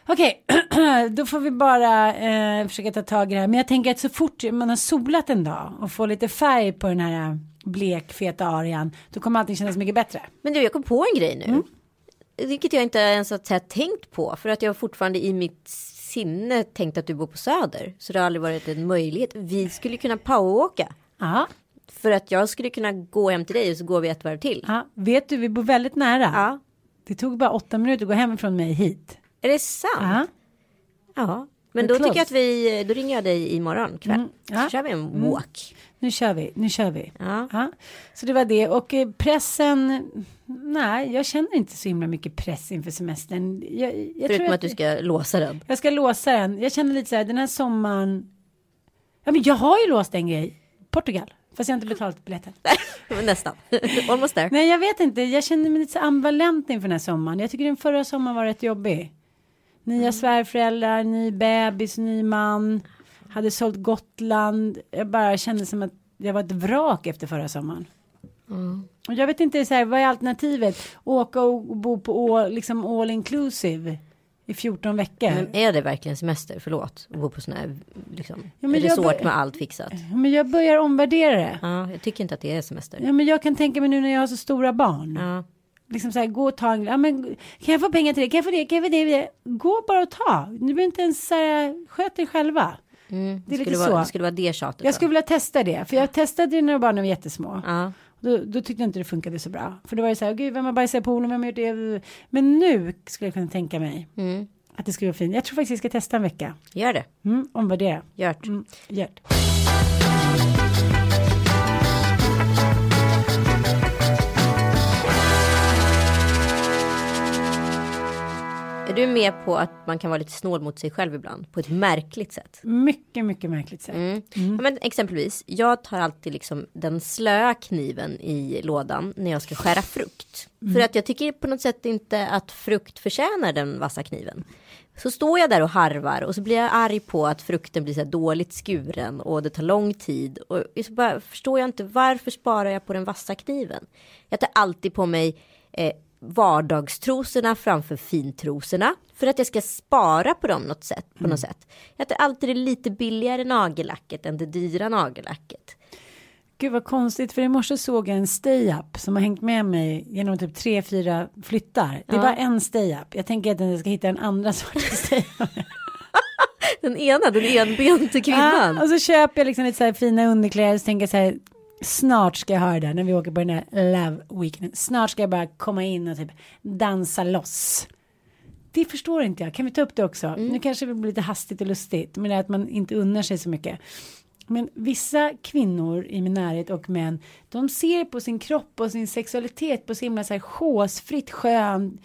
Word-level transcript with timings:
Okej, 0.08 0.44
då 1.12 1.26
får 1.26 1.40
vi 1.40 1.52
bara 1.52 2.16
eh, 2.16 2.68
försöka 2.68 2.92
ta 2.92 3.02
tag 3.02 3.32
i 3.32 3.36
det 3.36 3.42
här. 3.42 3.48
Men 3.48 3.58
jag 3.58 3.68
tänker 3.68 3.92
att 3.92 4.00
så 4.00 4.10
fort 4.10 4.44
man 4.52 4.70
har 4.70 4.76
solat 4.76 5.30
en 5.30 5.44
dag 5.44 5.74
och 5.82 5.92
får 5.92 6.08
lite 6.08 6.28
färg 6.28 6.74
på 6.74 6.88
den 6.88 7.00
här 7.00 7.40
blekfeta 7.66 8.48
arian. 8.48 8.92
Då 9.10 9.20
kommer 9.20 9.40
allting 9.40 9.56
kännas 9.56 9.78
mycket 9.78 9.96
bättre. 9.96 10.22
Men 10.42 10.54
du, 10.54 10.62
jag 10.64 10.74
kom 10.74 10.84
på 10.84 11.06
en 11.14 11.20
grej 11.20 11.36
nu. 11.36 11.46
Mm. 11.46 11.64
Vilket 12.38 12.74
jag 12.74 12.84
inte 12.84 13.00
ens 13.00 13.32
har 13.32 13.40
här 13.50 13.60
tänkt 13.60 14.12
på. 14.12 14.36
För 14.36 14.50
att 14.50 14.62
jag 14.62 14.78
fortfarande 14.78 15.26
i 15.26 15.34
mitt 15.34 15.68
sinne 15.68 16.64
tänkt 16.64 16.98
att 16.98 17.08
du 17.08 17.14
bor 17.14 17.28
på 17.28 17.38
Söder. 17.38 17.96
Så 17.98 18.14
det 18.14 18.20
har 18.20 18.26
aldrig 18.26 18.42
varit 18.42 18.68
en 18.68 18.88
möjlighet. 18.88 19.32
Vi 19.36 19.70
skulle 19.70 19.98
kunna 19.98 20.18
poweråka. 20.18 20.94
Ja, 21.20 21.48
För 21.92 22.12
att 22.12 22.32
jag 22.32 22.50
skulle 22.50 22.70
kunna 22.70 22.92
gå 22.92 23.30
hem 23.30 23.46
till 23.46 23.56
dig 23.56 23.72
och 23.72 23.78
så 23.78 23.86
går 23.86 24.02
vi 24.02 24.10
ett 24.10 24.24
varv 24.24 24.38
till. 24.38 24.66
ja. 24.68 24.88
vet 24.94 25.30
du, 25.30 25.38
vi 25.38 25.50
bor 25.50 25.64
väldigt 25.64 25.96
nära. 25.96 26.32
Ja. 26.34 26.60
Det 27.08 27.16
tog 27.16 27.38
bara 27.38 27.50
åtta 27.52 27.78
minuter 27.78 28.06
att 28.06 28.10
gå 28.10 28.14
hem 28.14 28.38
från 28.38 28.56
mig 28.56 28.74
hit. 28.74 29.18
Är 29.42 29.50
det 29.50 29.60
sant? 29.60 29.94
Ja. 30.00 30.28
Ja. 31.16 31.48
Men 31.72 31.88
då 31.88 31.96
tycker 31.96 32.16
jag 32.16 32.22
att 32.22 32.32
vi, 32.32 32.84
då 32.88 32.94
ringer 32.94 33.16
jag 33.16 33.24
dig 33.24 33.56
imorgon 33.56 33.98
kväll. 33.98 34.16
Mm, 34.16 34.30
ja. 34.50 34.64
Så 34.64 34.70
kör 34.70 34.84
vi 34.84 34.92
en 34.92 35.22
walk. 35.22 35.76
Nu 36.00 36.12
kör 36.12 36.34
vi, 36.34 36.52
nu 36.56 36.70
kör 36.70 36.92
vi. 36.92 37.12
Ja. 37.20 37.48
Ja, 37.52 37.72
så 38.14 38.26
det 38.26 38.34
var 38.34 38.46
det 38.46 38.68
och 38.68 38.94
eh, 38.94 39.10
pressen. 39.12 40.12
Nej, 40.46 41.14
jag 41.14 41.26
känner 41.26 41.56
inte 41.56 41.78
så 41.78 41.90
himla 41.90 42.08
mycket 42.08 42.36
press 42.36 42.72
inför 42.72 42.92
semestern. 42.92 43.64
Jag, 43.70 44.12
jag 44.16 44.28
Förutom 44.28 44.54
att 44.54 44.62
du 44.62 44.70
ska 44.70 44.98
låsa 45.02 45.40
den. 45.40 45.64
Jag 45.68 45.78
ska 45.78 45.90
låsa 45.90 46.32
den. 46.32 46.60
Jag 46.60 46.72
känner 46.72 46.94
lite 46.94 47.10
så 47.10 47.16
här 47.16 47.24
den 47.24 47.38
här 47.38 47.48
sommaren. 47.48 48.32
Ja, 49.24 49.32
men 49.32 49.44
jag 49.44 49.56
har 49.56 49.80
ju 49.80 49.88
låst 49.90 50.16
en 50.16 50.28
grej. 50.28 50.58
Portugal. 50.90 51.34
Fast 51.56 51.70
jag 51.70 51.76
har 51.76 51.78
inte 51.78 51.88
betalt 51.88 52.26
biljetten. 52.26 52.54
Nästan. 53.24 53.56
Almost 54.10 54.36
there. 54.36 54.50
Nej, 54.52 54.70
jag 54.70 54.80
vet 54.80 55.00
inte. 55.00 55.22
Jag 55.22 55.44
känner 55.44 55.70
mig 55.70 55.80
lite 55.80 55.92
så 55.92 56.00
ambivalent 56.00 56.70
inför 56.70 56.82
den 56.82 56.92
här 56.92 57.00
sommaren. 57.00 57.40
Jag 57.40 57.52
tycker 57.52 57.66
den 57.66 57.78
förra 57.78 58.04
sommaren 58.04 58.36
var 58.36 58.46
rätt 58.46 58.64
jobbig. 58.64 59.14
Nya 59.92 60.12
svärföräldrar, 60.12 61.04
ny 61.04 61.32
bebis, 61.32 61.98
ny 61.98 62.24
man. 62.24 62.82
Hade 63.30 63.52
sålt 63.52 63.76
Gotland. 63.76 64.78
Jag 64.92 65.08
bara 65.08 65.38
kände 65.38 65.66
som 65.66 65.82
att 65.84 65.92
jag 66.18 66.34
var 66.34 66.42
ett 66.42 66.52
vrak 66.52 67.08
efter 67.08 67.28
förra 67.28 67.48
sommaren. 67.48 67.86
Och 69.08 69.14
jag 69.14 69.28
vet 69.28 69.40
inte, 69.40 69.66
så 69.66 69.74
här, 69.74 69.86
vad 69.86 70.00
är 70.00 70.06
alternativet? 70.06 70.78
Åka 71.04 71.42
och 71.42 71.78
bo 71.78 72.00
på 72.00 72.38
all, 72.38 72.52
liksom 72.54 72.86
all 72.86 73.12
inclusive 73.12 73.98
i 74.46 74.54
14 74.54 74.96
veckor. 74.98 75.30
Men 75.32 75.56
är 75.56 75.74
det 75.74 75.82
verkligen 75.82 76.18
semester? 76.18 76.60
Förlåt. 76.60 77.08
Att 77.10 77.20
bo 77.20 77.30
på 77.30 77.42
sån 77.42 77.54
här 77.54 77.76
liksom, 78.16 78.52
Ja, 78.60 78.70
resort 78.70 79.06
bör- 79.18 79.24
med 79.24 79.38
allt 79.38 79.58
fixat. 79.58 79.94
Men 80.16 80.32
jag 80.32 80.50
börjar 80.52 80.78
omvärdera 80.78 81.36
det. 81.36 81.60
Ja, 81.62 81.92
jag 81.92 82.02
tycker 82.02 82.24
inte 82.24 82.34
att 82.36 82.42
det 82.42 82.56
är 82.56 82.62
semester. 82.62 83.00
Ja, 83.04 83.12
men 83.12 83.26
jag 83.26 83.42
kan 83.42 83.56
tänka 83.56 83.80
mig 83.80 83.90
nu 83.90 84.02
när 84.02 84.10
jag 84.10 84.20
har 84.20 84.28
så 84.28 84.38
stora 84.38 84.74
barn. 84.74 85.18
Ja. 85.22 85.44
Liksom 85.92 86.12
så 86.12 86.20
här, 86.20 86.28
gå 86.28 86.44
och 86.48 86.58
ta 86.58 86.74
en, 86.74 86.84
ja, 86.84 86.98
men, 86.98 87.24
kan 87.60 87.72
jag 87.72 87.82
få 87.82 87.92
pengar 87.92 88.14
till 88.14 88.24
det, 88.24 88.30
kan 88.30 88.38
jag 88.38 88.46
få 88.46 88.52
det, 88.52 88.66
kan 88.66 88.76
jag 88.76 88.86
få 88.86 88.92
det, 88.92 89.30
gå 89.44 89.84
bara 89.88 90.02
och 90.02 90.12
ta. 90.12 90.46
Ni 90.52 90.60
behöver 90.60 90.84
inte 90.84 91.02
ens 91.02 91.28
så 91.28 91.36
här, 91.36 91.88
sköt 91.90 92.20
er 92.20 92.26
själva. 92.26 92.78
Mm. 93.10 93.42
Det 93.48 93.56
är 93.56 93.60
skulle 93.60 93.78
vara, 93.78 93.90
så. 93.90 93.98
Det 93.98 94.06
skulle 94.06 94.22
vara 94.22 94.32
det 94.32 94.54
tjatet. 94.56 94.84
Jag 94.84 94.94
då. 94.94 94.96
skulle 94.96 95.10
vilja 95.10 95.22
testa 95.22 95.64
det, 95.64 95.86
för 95.90 95.96
jag 95.96 96.12
testade 96.12 96.56
det 96.56 96.62
när 96.62 96.80
barnen 96.80 97.04
var 97.04 97.10
jättesmå. 97.10 97.62
Ja. 97.66 97.92
Då, 98.20 98.38
då 98.38 98.62
tyckte 98.62 98.84
jag 98.84 98.88
inte 98.88 99.00
det 99.00 99.04
funkade 99.06 99.40
så 99.40 99.50
bra. 99.50 99.80
För 99.86 99.96
då 99.96 100.02
var 100.02 100.10
det 100.10 100.16
så 100.16 100.26
här, 100.26 100.34
gud 100.34 100.54
vem 100.54 100.66
har 100.66 100.72
bajsat 100.72 101.02
i 101.02 101.04
poolen, 101.04 101.30
vem 101.30 101.42
har 101.42 101.48
gjort 101.48 101.56
det? 101.56 102.02
Men 102.30 102.60
nu 102.60 102.94
skulle 103.06 103.28
jag 103.28 103.34
kunna 103.34 103.48
tänka 103.48 103.80
mig 103.80 104.08
Mm. 104.18 104.48
att 104.76 104.86
det 104.86 104.94
skulle 104.94 105.10
vara 105.12 105.18
fint. 105.18 105.36
Jag 105.36 105.44
tror 105.46 105.56
faktiskt 105.56 105.70
jag 105.70 105.78
ska 105.78 105.90
testa 105.90 106.16
en 106.18 106.24
vecka. 106.24 106.54
Gör 106.74 106.94
det. 106.94 107.04
Mm, 107.26 107.48
omvärdera. 107.54 108.02
Gjort. 108.16 108.48
Mm. 108.48 108.66
Är 118.92 118.96
du 118.96 119.08
med 119.08 119.46
på 119.46 119.58
att 119.58 119.88
man 119.88 120.00
kan 120.00 120.10
vara 120.10 120.18
lite 120.18 120.32
snål 120.32 120.62
mot 120.62 120.80
sig 120.80 120.92
själv 120.92 121.16
ibland? 121.16 121.52
På 121.52 121.60
ett 121.60 121.70
märkligt 121.70 122.34
sätt. 122.34 122.60
Mycket, 122.64 123.26
mycket 123.26 123.50
märkligt 123.50 123.82
sätt. 123.82 123.96
Mm. 123.96 124.22
Ja, 124.34 124.62
men 124.62 124.78
exempelvis, 124.82 125.44
jag 125.46 125.84
tar 125.84 126.00
alltid 126.00 126.34
liksom 126.34 126.66
den 126.74 127.02
slöa 127.02 127.54
kniven 127.54 128.20
i 128.22 128.62
lådan 128.64 129.14
när 129.18 129.32
jag 129.32 129.42
ska 129.42 129.56
skära 129.56 129.82
frukt. 129.82 130.50
För 130.74 130.80
att 130.80 130.96
jag 130.96 131.06
tycker 131.06 131.32
på 131.32 131.48
något 131.48 131.62
sätt 131.62 131.86
inte 131.86 132.28
att 132.28 132.52
frukt 132.52 133.00
förtjänar 133.00 133.54
den 133.54 133.80
vassa 133.80 134.04
kniven. 134.04 134.44
Så 134.98 135.12
står 135.12 135.40
jag 135.40 135.50
där 135.50 135.62
och 135.62 135.70
harvar 135.70 136.22
och 136.22 136.36
så 136.36 136.42
blir 136.42 136.56
jag 136.56 136.70
arg 136.74 137.00
på 137.00 137.28
att 137.28 137.42
frukten 137.42 137.84
blir 137.84 137.94
så 137.94 138.04
dåligt 138.04 138.54
skuren 138.54 139.22
och 139.22 139.44
det 139.44 139.50
tar 139.50 139.64
lång 139.64 139.94
tid. 139.94 140.38
Och 140.38 140.64
så 140.86 140.94
bara 140.94 141.20
förstår 141.20 141.60
jag 141.60 141.68
inte 141.68 141.84
varför 141.84 142.32
sparar 142.32 142.70
jag 142.70 142.86
på 142.86 142.94
den 142.94 143.04
vassa 143.04 143.36
kniven. 143.36 143.86
Jag 144.30 144.40
tar 144.40 144.50
alltid 144.54 144.94
på 144.94 145.06
mig 145.06 145.42
eh, 145.72 145.92
vardagstrosorna 146.22 147.56
framför 147.56 147.96
fintrosorna. 147.96 148.96
För 149.16 149.28
att 149.28 149.38
jag 149.38 149.48
ska 149.48 149.62
spara 149.62 150.34
på 150.34 150.48
dem 150.48 150.62
något 150.62 150.84
sätt, 150.84 151.06
på 151.20 151.28
något 151.28 151.40
sätt. 151.40 151.68
Jag 151.98 152.08
tar 152.08 152.16
alltid 152.18 152.50
det 152.50 152.54
lite 152.54 152.92
billigare 152.92 153.44
nagellacket 153.44 154.26
än 154.26 154.38
det 154.38 154.46
dyra 154.46 154.90
nagellacket. 154.90 155.76
Gud 156.58 156.72
vad 156.72 156.84
konstigt 156.84 157.34
för 157.34 157.42
i 157.42 157.48
morse 157.48 157.78
såg 157.78 158.08
jag 158.08 158.18
en 158.18 158.28
stay-up 158.28 158.98
som 159.00 159.16
har 159.16 159.22
hängt 159.22 159.42
med 159.42 159.66
mig 159.66 160.06
genom 160.10 160.38
typ 160.38 160.56
tre, 160.56 160.82
fyra 160.82 161.28
flyttar. 161.44 162.04
Det 162.08 162.16
Ja. 162.16 162.22
var 162.22 162.34
en 162.34 162.62
stay-up. 162.62 163.16
Jag 163.16 163.26
tänker 163.26 163.52
att 163.52 163.60
jag 163.60 163.80
ska 163.80 163.90
hitta 163.90 164.08
en 164.08 164.18
andra 164.18 164.54
sorts 164.54 164.86
stay-up. 165.06 165.50
Den 166.82 166.98
ena, 166.98 167.30
den 167.32 167.44
enbente 167.46 168.22
kvinnan. 168.22 168.76
Ja, 168.76 168.84
och 168.84 168.90
så 168.90 169.00
köper 169.00 169.40
jag 169.42 169.46
liksom 169.46 169.64
lite 169.66 169.78
så 169.78 169.84
här 169.84 169.94
fina 169.94 170.26
underkläder 170.26 170.78
så 170.78 170.86
tänker 170.86 171.04
jag 171.04 171.10
så 171.10 171.18
här 171.18 171.36
snart 171.82 172.38
ska 172.38 172.54
jag 172.54 172.60
ha 172.60 172.74
det 172.74 172.80
där 172.80 172.94
när 172.94 173.04
vi 173.04 173.14
åker 173.14 173.32
på 173.32 173.40
den 173.40 173.50
här 173.50 173.66
love 173.72 174.42
weekenden. 174.42 174.72
Snart 174.74 175.10
ska 175.10 175.24
jag 175.24 175.30
bara 175.30 175.48
komma 175.48 175.84
in 175.84 176.08
och 176.08 176.18
typ 176.18 176.32
dansa 176.62 177.24
loss. 177.24 177.88
Det 178.72 178.86
förstår 178.86 179.24
inte 179.24 179.44
jag. 179.44 179.54
Kan 179.54 179.66
vi 179.66 179.72
ta 179.72 179.82
upp 179.82 179.96
det 179.96 180.04
också? 180.04 180.36
Nu 180.36 180.60
kanske 180.60 180.86
det 180.86 180.94
blir 180.94 181.12
lite 181.12 181.22
hastigt 181.22 181.62
och 181.62 181.68
lustigt. 181.68 182.18
Men 182.18 182.30
det 182.30 182.36
är 182.36 182.40
att 182.40 182.50
man 182.50 182.70
inte 182.70 182.96
unnar 182.96 183.22
sig 183.22 183.38
så 183.38 183.50
mycket. 183.50 183.80
Men 184.48 184.70
vissa 184.74 185.32
kvinnor 185.42 186.06
i 186.06 186.22
min 186.22 186.34
närhet 186.34 186.70
och 186.70 186.90
män. 186.90 187.20
De 187.50 187.70
ser 187.70 188.06
på 188.06 188.20
sin 188.20 188.40
kropp 188.40 188.80
och 188.80 188.92
sin 188.92 189.08
sexualitet 189.08 189.86
på 189.86 189.96
så 189.96 190.06
himla 190.06 190.24
så 190.24 190.34
här 190.34 190.40
chosefritt 190.40 191.32
skön. 191.32 191.98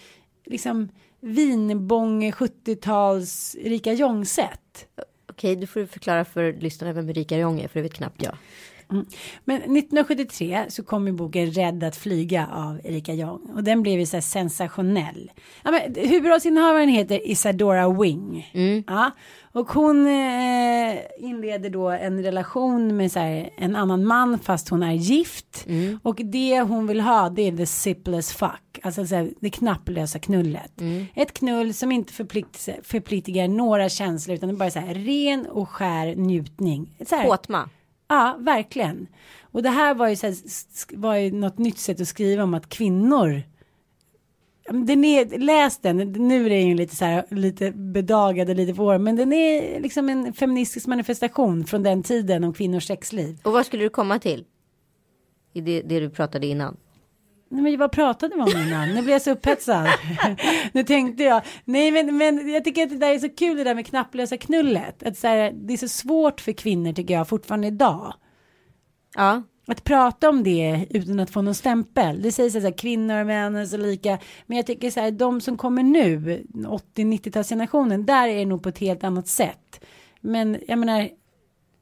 Liksom 0.44 0.88
vinbång 1.20 2.30
70-tals 2.30 3.56
Erika 3.60 3.92
Jong-sätt. 3.92 4.88
Okej, 5.30 5.56
du 5.56 5.66
får 5.66 5.86
förklara 5.86 6.24
för 6.24 6.52
lyssnarna 6.52 6.92
vem 6.92 7.10
Erika 7.10 7.38
Jong 7.38 7.60
är, 7.60 7.68
för 7.68 7.78
det 7.78 7.82
vet 7.82 7.94
knappt 7.94 8.22
jag. 8.22 8.36
Men 9.44 9.57
1973 9.57 10.64
så 10.68 10.83
kom 10.83 11.07
ju 11.07 11.12
boken 11.12 11.51
Rädd 11.51 11.85
att 11.85 11.96
flyga 11.96 12.46
av 12.53 12.81
Erika 12.85 13.14
Jong 13.14 13.51
och 13.55 13.64
den 13.64 13.83
blev 13.83 13.99
ju 14.01 14.07
så 14.07 14.16
här 14.16 14.20
sensationell. 14.20 15.31
Ja, 15.64 15.70
men, 15.70 16.09
huvudrollsinnehavaren 16.09 16.88
heter 16.88 17.31
Isadora 17.31 17.88
Wing. 17.88 18.51
Ja, 18.87 19.11
och 19.53 19.68
hon 19.72 20.07
eh, 20.07 20.96
inleder 21.18 21.70
då 21.70 21.88
en 21.88 22.22
relation 22.22 22.96
med 22.96 23.12
så 23.12 23.18
här, 23.18 23.51
en 23.57 23.77
annan 23.77 24.05
man 24.07 24.38
fast 24.38 24.68
hon 24.68 24.83
är 24.83 24.92
gift. 24.92 25.66
Och 26.03 26.20
det 26.25 26.61
hon 26.61 26.87
vill 26.87 27.01
ha 27.01 27.29
det 27.29 27.42
är 27.42 27.57
the 27.57 27.66
sipless 27.66 28.33
fuck. 28.33 28.79
Alltså 28.83 29.07
så 29.07 29.14
här, 29.14 29.31
det 29.40 29.51
knapplösa 29.51 30.18
knullet. 30.18 30.72
Ett 31.14 31.33
knull 31.33 31.75
som 31.75 31.92
inte 31.92 32.12
förplikt, 32.12 32.68
förpliktigar 32.83 33.49
några 33.49 33.88
känslor 33.88 34.37
utan 34.37 34.49
det 34.49 34.55
är 34.55 34.57
bara 34.57 34.70
så 34.70 34.79
här 34.79 34.94
ren 34.94 35.46
och 35.46 35.68
skär 35.68 36.14
njutning. 36.14 36.96
Så 37.07 37.16
här, 37.16 37.25
Påtma. 37.25 37.68
Ja, 38.09 38.37
verkligen. 38.38 39.07
Och 39.42 39.62
det 39.62 39.71
här 39.71 39.95
var 39.95 40.09
ju, 40.09 40.16
så 40.16 40.27
här, 40.27 40.37
var 40.97 41.16
ju 41.16 41.33
något 41.33 41.59
nytt 41.59 41.79
sätt 41.79 42.01
att 42.01 42.09
skriva 42.09 42.42
om 42.42 42.55
att 42.55 42.69
kvinnor 42.69 43.42
Den 44.71 45.05
är, 45.05 45.38
läs 45.38 45.79
den, 45.79 45.97
nu 46.12 46.47
är 46.47 46.51
den 46.51 46.69
ju 46.69 46.75
lite 46.75 46.97
så 46.97 47.05
här, 47.05 47.25
lite 47.31 47.71
bedagad 47.71 48.51
och 48.51 48.57
lite 48.57 48.73
vår, 48.73 48.99
men 48.99 49.16
den 49.16 49.33
är 49.33 49.81
liksom 49.81 50.09
en 50.09 50.33
feministisk 50.33 50.87
manifestation 50.87 51.64
från 51.64 51.83
den 51.83 52.03
tiden 52.03 52.45
om 52.45 52.53
kvinnors 52.53 52.87
sexliv. 52.87 53.38
Och 53.42 53.53
vad 53.53 53.66
skulle 53.66 53.83
du 53.83 53.88
komma 53.88 54.19
till? 54.19 54.45
I 55.53 55.61
det, 55.61 55.83
det 55.83 56.01
du 56.01 56.11
pratade 56.11 56.47
innan. 56.47 56.77
Nej, 57.48 57.62
men 57.62 57.78
vad 57.78 57.92
pratade 57.92 58.35
vi 58.35 58.40
om 58.40 58.62
innan? 58.66 58.88
Nu 58.88 59.02
blir 59.02 59.12
jag 59.12 59.22
så 59.22 59.30
upphetsad. 59.30 59.88
nu 60.72 60.85
tänkte 60.85 61.22
jag, 61.22 61.42
nej 61.64 61.90
men, 61.90 62.16
men 62.16 62.48
jag 62.48 62.64
tycker 62.64 62.82
att 62.82 62.90
det 62.90 62.96
där 62.96 63.14
är 63.14 63.18
så 63.18 63.28
kul 63.28 63.56
det 63.56 63.64
där 63.64 63.74
med 63.74 63.87
knapplösa 63.87 64.37
knullet. 64.37 65.02
Att 65.02 65.16
så 65.16 65.26
här, 65.26 65.52
det 65.54 65.72
är 65.72 65.76
så 65.76 65.88
svårt 65.88 66.40
för 66.40 66.52
kvinnor 66.52 66.92
tycker 66.92 67.14
jag 67.14 67.28
fortfarande 67.28 67.66
idag. 67.66 68.14
Ja, 69.16 69.42
Att 69.66 69.85
prata 69.85 70.28
om 70.28 70.42
det 70.42 70.87
utan 70.90 71.20
att 71.20 71.30
få 71.30 71.42
någon 71.42 71.54
stämpel. 71.54 72.22
Det 72.22 72.32
sägs 72.32 72.52
så 72.52 72.61
här, 72.61 72.78
kvinnor 72.78 73.20
och 73.20 73.26
män 73.26 73.56
är 73.56 73.66
så 73.66 73.76
lika. 73.76 74.18
Men 74.46 74.56
jag 74.56 74.66
tycker 74.66 74.90
så 74.90 75.00
här, 75.00 75.11
de 75.11 75.40
som 75.40 75.56
kommer 75.56 75.82
nu, 75.82 76.42
80-90-talsgenerationen, 76.54 78.06
där 78.06 78.28
är 78.28 78.37
det 78.37 78.46
nog 78.46 78.62
på 78.62 78.68
ett 78.68 78.78
helt 78.78 79.04
annat 79.04 79.28
sätt. 79.28 79.85
Men 80.20 80.59
jag 80.68 80.78
menar, 80.78 81.00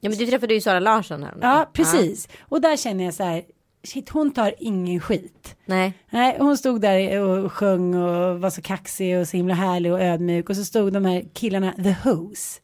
ja 0.00 0.10
men 0.10 0.18
du 0.18 0.26
träffade 0.26 0.54
ju 0.54 0.60
Sara 0.60 0.80
Larsson 0.80 1.22
här. 1.22 1.34
ja 1.40 1.70
precis. 1.72 2.28
Och 2.40 2.60
där 2.60 2.76
känner 2.76 3.04
jag 3.04 3.14
så 3.14 3.22
här, 3.22 3.42
shit 3.84 4.08
hon 4.08 4.30
tar 4.32 4.54
ingen 4.58 5.00
skit. 5.00 5.56
Nej, 5.66 5.92
Nej, 6.10 6.36
hon 6.38 6.58
stod 6.58 6.80
där 6.80 7.20
och 7.20 7.52
sjöng 7.52 7.94
och 7.94 8.40
var 8.40 8.50
så 8.50 8.62
kaxig 8.62 9.18
och 9.18 9.28
så 9.28 9.36
himla 9.36 9.54
härlig 9.54 9.92
och 9.92 10.00
ödmjuk. 10.00 10.50
Och 10.50 10.56
så 10.56 10.64
stod 10.64 10.92
de 10.92 11.04
här 11.04 11.24
killarna, 11.32 11.72
the 11.72 11.96
Who's. 12.04 12.60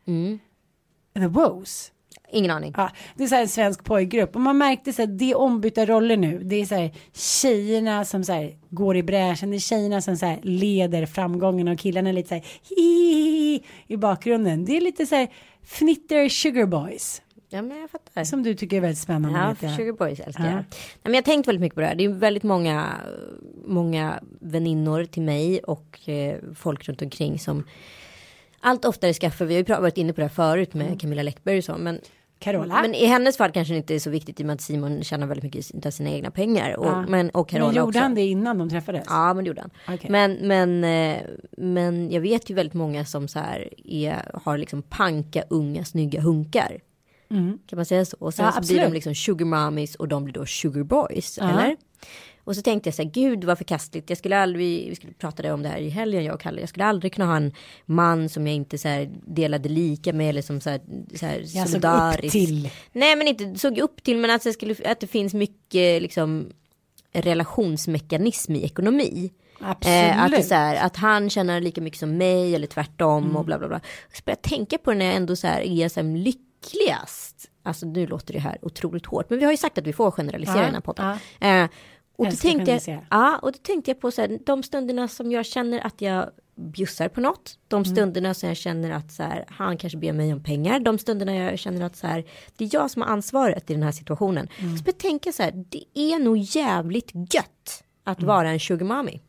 The 1.15 1.27
Woes. 1.27 1.93
ingen 2.33 2.51
aning. 2.51 2.75
Ja, 2.77 2.91
det 3.17 3.25
är 3.25 3.29
så 3.29 3.35
här 3.35 3.43
en 3.43 3.49
svensk 3.49 3.85
pojkgrupp 3.85 4.35
och 4.35 4.41
man 4.41 4.59
märkte 4.59 4.93
så 4.93 5.03
här, 5.03 5.07
det 5.07 5.31
är 5.31 5.39
ombytta 5.39 5.87
roller 5.87 6.17
nu. 6.17 6.39
Det 6.45 6.57
är 6.57 6.67
så 6.67 6.75
här 6.75 6.91
tjejerna 7.13 8.05
som 8.05 8.25
så 8.25 8.33
här 8.33 8.57
går 8.71 8.97
i 8.97 9.03
bräschen, 9.03 9.51
det 9.51 9.57
är 9.57 9.59
tjejerna 9.59 10.01
som 10.01 10.17
så 10.17 10.27
här 10.27 10.39
leder 10.43 11.07
framgången 11.07 11.69
och 11.69 11.79
killarna 11.79 12.09
är 12.09 12.13
lite 12.13 12.29
så 12.29 12.35
här 12.35 12.45
hihihi 12.69 13.65
i 13.87 13.97
bakgrunden. 13.97 14.65
Det 14.65 14.77
är 14.77 14.81
lite 14.81 15.07
så 15.07 15.15
här 15.15 15.29
fnitter 15.63 16.29
sugar 16.29 16.67
boys 16.67 17.23
Ja 17.53 17.63
men 17.63 17.81
jag 17.81 17.91
fattar. 17.91 18.25
som 18.25 18.43
du 18.43 18.55
tycker 18.55 18.77
är 18.77 18.81
väldigt 18.81 18.99
spännande. 18.99 19.57
Ja. 19.61 19.77
Sugar 19.77 19.93
Boys 19.93 20.21
älskar 20.21 20.45
Ja. 20.45 20.51
jag. 20.51 20.57
Nej, 20.57 20.65
men 21.03 21.13
jag 21.15 21.19
har 21.21 21.25
tänkt 21.25 21.49
väldigt 21.49 21.61
mycket 21.61 21.75
på 21.75 21.81
det 21.81 21.87
här. 21.87 21.95
Det 21.95 22.05
är 22.05 22.09
väldigt 22.09 22.43
många, 22.43 22.87
många 23.65 24.21
väninnor 24.41 25.05
till 25.05 25.23
mig 25.23 25.59
och 25.61 26.09
eh, 26.09 26.37
folk 26.55 26.89
runt 26.89 27.03
omkring 27.03 27.39
som 27.39 27.65
allt 28.61 28.85
oftare 28.85 29.13
skaffar, 29.13 29.45
vi 29.45 29.55
har 29.55 29.59
ju 29.69 29.81
varit 29.83 29.99
inne 29.99 30.13
på 30.13 30.21
det 30.21 30.25
här 30.27 30.35
förut 30.35 30.75
Mm. 30.75 30.87
med 30.87 31.01
Camilla 31.01 31.23
Läckberg 31.23 31.59
och 31.59 31.65
så, 31.65 31.77
men 31.79 32.01
Carola. 32.39 32.83
men 32.83 32.95
i 32.95 33.07
hennes 33.07 33.37
fall 33.37 33.51
kanske 33.53 33.75
det 33.75 33.79
inte 33.79 33.95
är 33.95 33.99
så 33.99 34.11
viktigt 34.11 34.41
i 34.41 34.43
och 34.43 34.47
med 34.47 34.55
att 34.55 34.61
Simon 34.61 35.03
tjänar 35.05 35.27
väldigt 35.27 35.45
mycket 35.55 35.87
av 35.87 35.91
sina 35.91 36.11
egna 36.11 36.31
pengar. 36.31 36.77
Och, 36.77 36.87
Ja. 36.87 37.05
men, 37.09 37.31
och 37.31 37.49
Carola 37.49 37.67
Men 37.67 37.77
gjorde 37.77 37.89
också. 37.89 37.99
han 38.01 38.15
det 38.15 38.23
innan 38.27 38.59
de 38.59 38.71
träffades? 38.71 39.05
Ja, 39.09 39.35
men 39.35 39.45
det 39.45 39.49
gjorde 39.49 39.61
han. 39.61 39.71
Okej. 39.97 40.11
Men, 40.11 40.33
men, 40.43 40.85
eh, 40.85 41.23
men 41.59 42.11
jag 42.11 42.21
vet 42.21 42.51
ju 42.51 42.55
väldigt 42.55 42.75
många 42.75 43.05
som 43.05 43.29
så 43.29 43.39
här 43.39 43.69
är, 43.85 44.31
har 44.45 44.59
liksom 44.59 44.83
panka 44.83 45.45
unga 45.51 45.85
snygga 45.85 46.21
hunkar. 46.21 46.79
Kan 47.67 47.77
man 47.77 47.85
säga 47.87 48.05
så? 48.05 48.17
Och 48.21 48.35
sen 48.35 48.45
Mm. 48.45 48.55
Ja, 48.57 48.63
så 48.63 48.73
blir 48.73 48.83
de 48.85 48.93
liksom 48.93 49.15
sugar 49.15 49.47
mommies 49.47 49.95
och 49.95 50.09
de 50.09 50.25
blir 50.25 50.35
då 50.35 50.47
sugar 50.47 50.83
boys. 50.83 51.39
Ja. 51.41 51.51
Eller? 51.51 51.77
Och 52.45 52.57
så 52.57 52.63
tänkte 52.63 52.89
jag 52.89 52.95
så 52.95 53.03
här, 53.03 53.11
gud 53.11 53.45
vad 53.45 53.59
förkastligt. 53.59 54.09
Jag 54.11 54.19
skulle 54.19 54.39
aldrig, 54.39 54.89
vi 54.89 54.97
skulle 54.97 55.13
prata 55.13 55.55
om 55.55 55.63
det 55.63 55.69
här 55.69 55.79
i 55.79 55.89
helgen 55.89 56.25
jag 56.25 56.35
och 56.35 56.41
Kalle. 56.41 56.61
Jag 56.61 56.69
skulle 56.69 56.85
aldrig 56.85 57.15
kunna 57.15 57.27
ha 57.27 57.37
en 57.37 57.53
man 57.87 58.29
som 58.29 58.47
jag 58.47 58.57
inte 58.57 58.79
så 58.79 58.89
här 58.89 59.11
delade 59.27 59.69
lika 59.69 60.13
med 60.13 60.29
eller 60.29 60.43
som 60.43 60.61
så 60.61 60.71
här, 60.71 60.81
så 61.15 61.27
här 61.27 61.43
Jag 61.55 61.69
såg 61.69 61.85
upp 61.85 62.31
till. 62.31 62.71
Nej 62.93 63.17
men 63.17 63.29
inte 63.29 63.55
såg 63.59 63.79
upp 63.79 64.03
till 64.03 64.19
men 64.19 64.31
att, 64.31 64.45
jag 64.45 64.55
skulle, 64.55 64.75
att 64.85 65.01
det 65.01 65.07
finns 65.07 65.35
mycket 65.35 66.03
liksom 66.03 66.47
relationsmekanism 67.13 68.55
i 68.55 68.65
ekonomi. 68.65 69.31
Eh, 69.61 70.23
att, 70.25 70.31
det 70.31 70.43
så 70.43 70.55
här, 70.55 70.87
att 70.87 70.97
han 70.97 71.31
tjänar 71.31 71.61
lika 71.61 71.81
mycket 71.81 71.99
som 72.01 72.17
mig 72.17 72.55
eller 72.55 72.67
tvärtom 72.67 73.25
Mm. 73.25 73.37
och 73.37 73.45
bla 73.45 73.59
bla 73.59 73.69
bla. 73.69 73.81
Så 74.13 74.23
började 74.25 74.41
jag 74.43 74.51
tänka 74.51 74.79
på 74.79 74.91
det 74.93 74.99
när 74.99 75.07
jag 75.07 75.15
ändå 75.15 75.37
så 75.37 75.47
här 75.47 75.61
är 75.61 75.89
så 75.89 76.01
här 76.01 76.07
lyckligast. 76.65 77.51
Alltså 77.63 77.87
nu 77.87 78.07
låter 78.07 78.33
det 78.35 78.41
här 78.41 78.59
otroligt 78.63 79.07
hårt. 79.07 79.31
Men 79.31 79.39
vi 79.39 79.45
har 79.45 79.53
ju 79.53 79.57
sagt 79.57 79.79
att 79.79 79.87
vi 79.87 79.93
får 79.93 80.11
generalisera 80.11 80.57
Ja, 80.57 80.63
i 80.63 80.67
den 80.67 80.75
här 80.75 80.81
podden. 80.81 81.19
Eh, 81.41 81.71
och, 82.17 82.27
då 82.27 82.33
tänkte 82.37 82.71
jag, 82.87 83.01
ja, 83.11 83.39
och 83.43 83.53
då 83.53 83.59
tänkte 83.63 83.91
jag 83.91 84.01
på 84.01 84.11
så 84.11 84.21
här, 84.21 84.39
de 84.47 84.63
stunderna 84.63 85.09
som 85.09 85.33
jag 85.33 85.47
känner 85.47 85.87
att 85.87 86.01
jag 86.01 86.31
bjussar 86.57 87.09
på 87.09 87.21
något. 87.21 87.59
De 87.69 87.77
Mm. 87.77 87.85
stunderna 87.97 88.35
som 88.35 88.49
jag 88.49 88.57
känner 88.57 88.91
att 88.91 89.13
så 89.13 89.23
här, 89.23 89.45
han 89.49 89.77
kanske 89.79 89.99
ber 89.99 90.13
mig 90.13 90.33
om 90.33 90.43
pengar. 90.43 90.81
De 90.81 90.99
stunderna 90.99 91.35
jag 91.35 91.59
känner 91.59 91.87
att 91.87 91.97
så 91.97 92.07
här, 92.07 92.25
det 92.57 92.65
är 92.65 92.69
jag 92.73 92.91
som 92.91 93.03
har 93.03 93.09
ansvaret 93.09 93.71
i 93.71 93.75
den 93.75 93.83
här 93.83 93.93
situationen. 93.93 94.49
Mm. 94.59 94.77
Så 94.77 94.83
jag 94.87 94.99
tänker 94.99 95.33
så 95.33 95.43
här, 95.43 95.65
det 95.69 95.85
är 95.95 96.19
nog 96.19 96.39
jävligt 96.39 97.11
gött 97.35 97.85
att 98.05 98.19
Mm. 98.19 98.29
vara 98.29 98.51
en 98.51 98.61
sugar 98.61 98.87
mommy. 98.87 99.21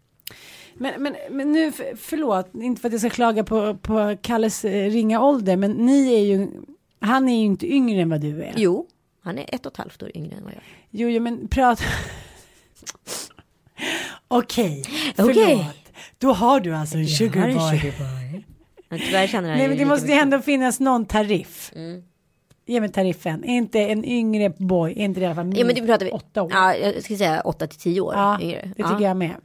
Men, 0.75 1.03
men, 1.03 1.15
men 1.31 1.51
nu, 1.51 1.71
för- 1.71 1.95
förlåt, 1.97 2.49
inte 2.55 2.81
för 2.81 2.87
att 2.89 2.91
jag 2.93 3.01
ska 3.01 3.09
klaga 3.09 3.43
på, 3.43 3.75
på 3.77 4.17
Kalles 4.21 4.65
eh, 4.65 4.89
ringa 4.89 5.21
ålder, 5.21 5.57
men 5.57 5.71
ni 5.71 6.13
är 6.13 6.19
ju, 6.23 6.47
han 7.01 7.29
är 7.29 7.39
ju 7.39 7.45
inte 7.45 7.73
yngre 7.73 8.01
än 8.01 8.09
vad 8.09 8.21
du 8.21 8.43
är. 8.43 8.53
Jo, 8.57 8.87
han 9.23 9.37
är 9.37 9.45
ett 9.55 9.65
och 9.65 9.71
ett 9.71 9.77
halvt 9.77 10.03
år 10.03 10.11
yngre 10.17 10.35
än 10.37 10.43
vad 10.43 10.51
jag 10.51 10.57
är. 10.57 10.63
Jo, 10.89 11.09
jo 11.09 11.21
men 11.21 11.47
prata. 11.47 11.83
Okej, 14.27 14.83
förlåt. 15.15 15.29
Okej. 15.37 15.69
Då 16.17 16.33
har 16.33 16.59
du 16.59 16.75
alltså 16.75 16.97
en 16.97 17.07
sugar 17.07 17.47
Jag 17.47 17.55
har 17.59 17.73
en 17.73 17.79
boy. 17.81 18.43
Men 18.89 18.99
tyvärr 18.99 19.27
känner 19.27 19.49
han 19.49 19.57
Nej, 19.57 19.67
men 19.67 19.77
det 19.77 19.85
måste 19.85 20.05
ju 20.07 20.11
mycket. 20.13 20.23
ändå 20.23 20.39
finnas 20.41 20.79
någon 20.79 21.05
tariff. 21.05 21.71
Mm. 21.75 22.03
Ge 22.65 22.79
mig 22.81 22.91
tariffen. 22.91 23.43
Är 23.43 23.53
inte 23.57 23.79
en 23.79 24.05
yngre 24.05 24.49
boy, 24.57 24.91
är 24.91 24.95
inte 25.05 25.19
det 25.19 25.23
i 25.23 25.25
alla 25.25 25.35
fall 25.35 25.57
Ja 25.57 25.65
men 25.65 25.75
det 25.75 25.81
pratar 25.85 26.05
vi. 26.05 26.11
åtta 26.11 26.41
år? 26.43 26.51
Ja, 26.53 26.75
jag 26.75 27.03
ska 27.03 27.17
säga 27.17 27.41
åtta 27.41 27.67
till 27.67 27.79
tio 27.79 28.01
år 28.01 28.13
Ja, 28.15 28.41
yngre. 28.41 28.61
det 28.75 28.81
Ja. 28.81 28.89
tycker 28.89 29.03
jag 29.03 29.17
med. 29.17 29.35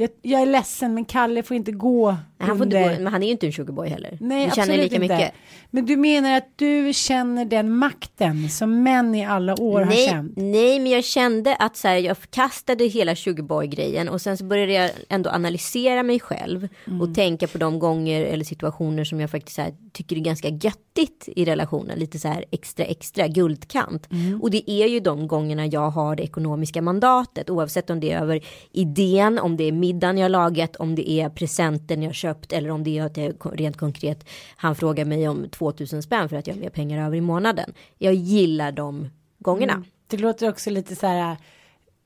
Jag, 0.00 0.10
jag 0.22 0.42
är 0.42 0.46
ledsen, 0.46 0.94
men 0.94 1.04
Kalle 1.04 1.42
får 1.42 1.56
inte 1.56 1.72
gå 1.72 2.16
Han 2.38 2.56
får 2.58 2.66
inte 2.66 2.80
gå, 2.82 2.86
men 2.86 3.06
han 3.06 3.22
är 3.22 3.26
ju 3.26 3.32
inte 3.32 3.46
en 3.46 3.52
sugarboy 3.52 3.88
heller. 3.88 4.18
Nej, 4.20 4.46
Vi 4.46 4.52
känner 4.52 4.76
lika 4.76 4.84
inte. 4.94 4.98
mycket. 4.98 5.32
Men 5.70 5.86
du 5.86 5.96
menar 5.96 6.36
att 6.36 6.48
du 6.56 6.92
känner 6.94 7.44
den 7.44 7.70
makten 7.76 8.48
som 8.48 8.82
män 8.82 9.14
i 9.14 9.24
alla 9.24 9.60
år 9.62 9.78
har 9.80 9.86
Nej, 9.86 10.08
känt? 10.08 10.32
nej, 10.36 10.78
men 10.80 10.92
jag 10.92 11.04
kände 11.04 11.56
att 11.56 11.76
så 11.76 11.88
här, 11.88 11.96
jag 11.96 12.18
förkastade 12.18 12.84
hela 12.84 13.16
sugarboy-grejen 13.16 14.08
och 14.08 14.20
sen 14.20 14.36
så 14.38 14.44
började 14.44 14.72
jag 14.72 14.90
ändå 15.08 15.30
analysera 15.30 16.02
mig 16.02 16.20
själv 16.20 16.68
Mm. 16.86 17.00
och 17.00 17.14
tänka 17.14 17.46
på 17.46 17.58
de 17.58 17.78
gånger 17.78 18.24
eller 18.24 18.44
situationer 18.44 19.04
som 19.04 19.20
jag 19.20 19.30
faktiskt 19.30 19.58
här, 19.58 19.74
tycker 19.92 20.16
är 20.16 20.20
ganska 20.20 20.48
göttigt 20.48 21.28
i 21.36 21.44
relationen. 21.44 21.98
Lite 21.98 22.18
så 22.18 22.28
här 22.28 22.44
extra, 22.50 22.84
extra 22.84 23.28
guldkant. 23.28 24.08
Mm. 24.12 24.42
Och 24.42 24.50
det 24.50 24.70
är 24.70 24.86
ju 24.86 25.00
de 25.00 25.28
gångerna 25.28 25.66
jag 25.66 25.90
har 25.90 26.16
det 26.16 26.22
ekonomiska 26.22 26.82
mandatet 26.82 27.50
oavsett 27.50 27.90
om 27.90 28.00
det 28.00 28.10
är 28.12 28.20
över 28.22 28.40
idén, 28.72 29.38
om 29.38 29.56
det 29.56 29.64
är 29.64 29.72
middagen 29.92 30.18
jag 30.18 30.30
lagat, 30.30 30.76
om 30.76 30.94
det 30.94 31.10
är 31.10 31.28
presenten 31.28 32.02
jag 32.02 32.14
köpt 32.14 32.52
eller 32.52 32.70
om 32.70 32.84
det 32.84 32.98
är 32.98 33.04
att 33.04 33.16
jag 33.16 33.34
rent 33.52 33.76
konkret 33.76 34.28
han 34.56 34.74
frågar 34.74 35.04
mig 35.04 35.28
om 35.28 35.48
2000 35.48 36.02
spänn 36.02 36.28
för 36.28 36.36
att 36.36 36.46
jag 36.46 36.54
har 36.54 36.60
mer 36.60 36.70
pengar 36.70 37.06
över 37.06 37.16
i 37.16 37.20
månaden. 37.20 37.72
Jag 37.98 38.14
gillar 38.14 38.72
de 38.72 39.08
gångerna. 39.38 39.72
Mm. 39.72 39.84
Det 40.06 40.16
låter 40.16 40.48
också 40.48 40.70
lite 40.70 40.96
så 40.96 41.06
här. 41.06 41.36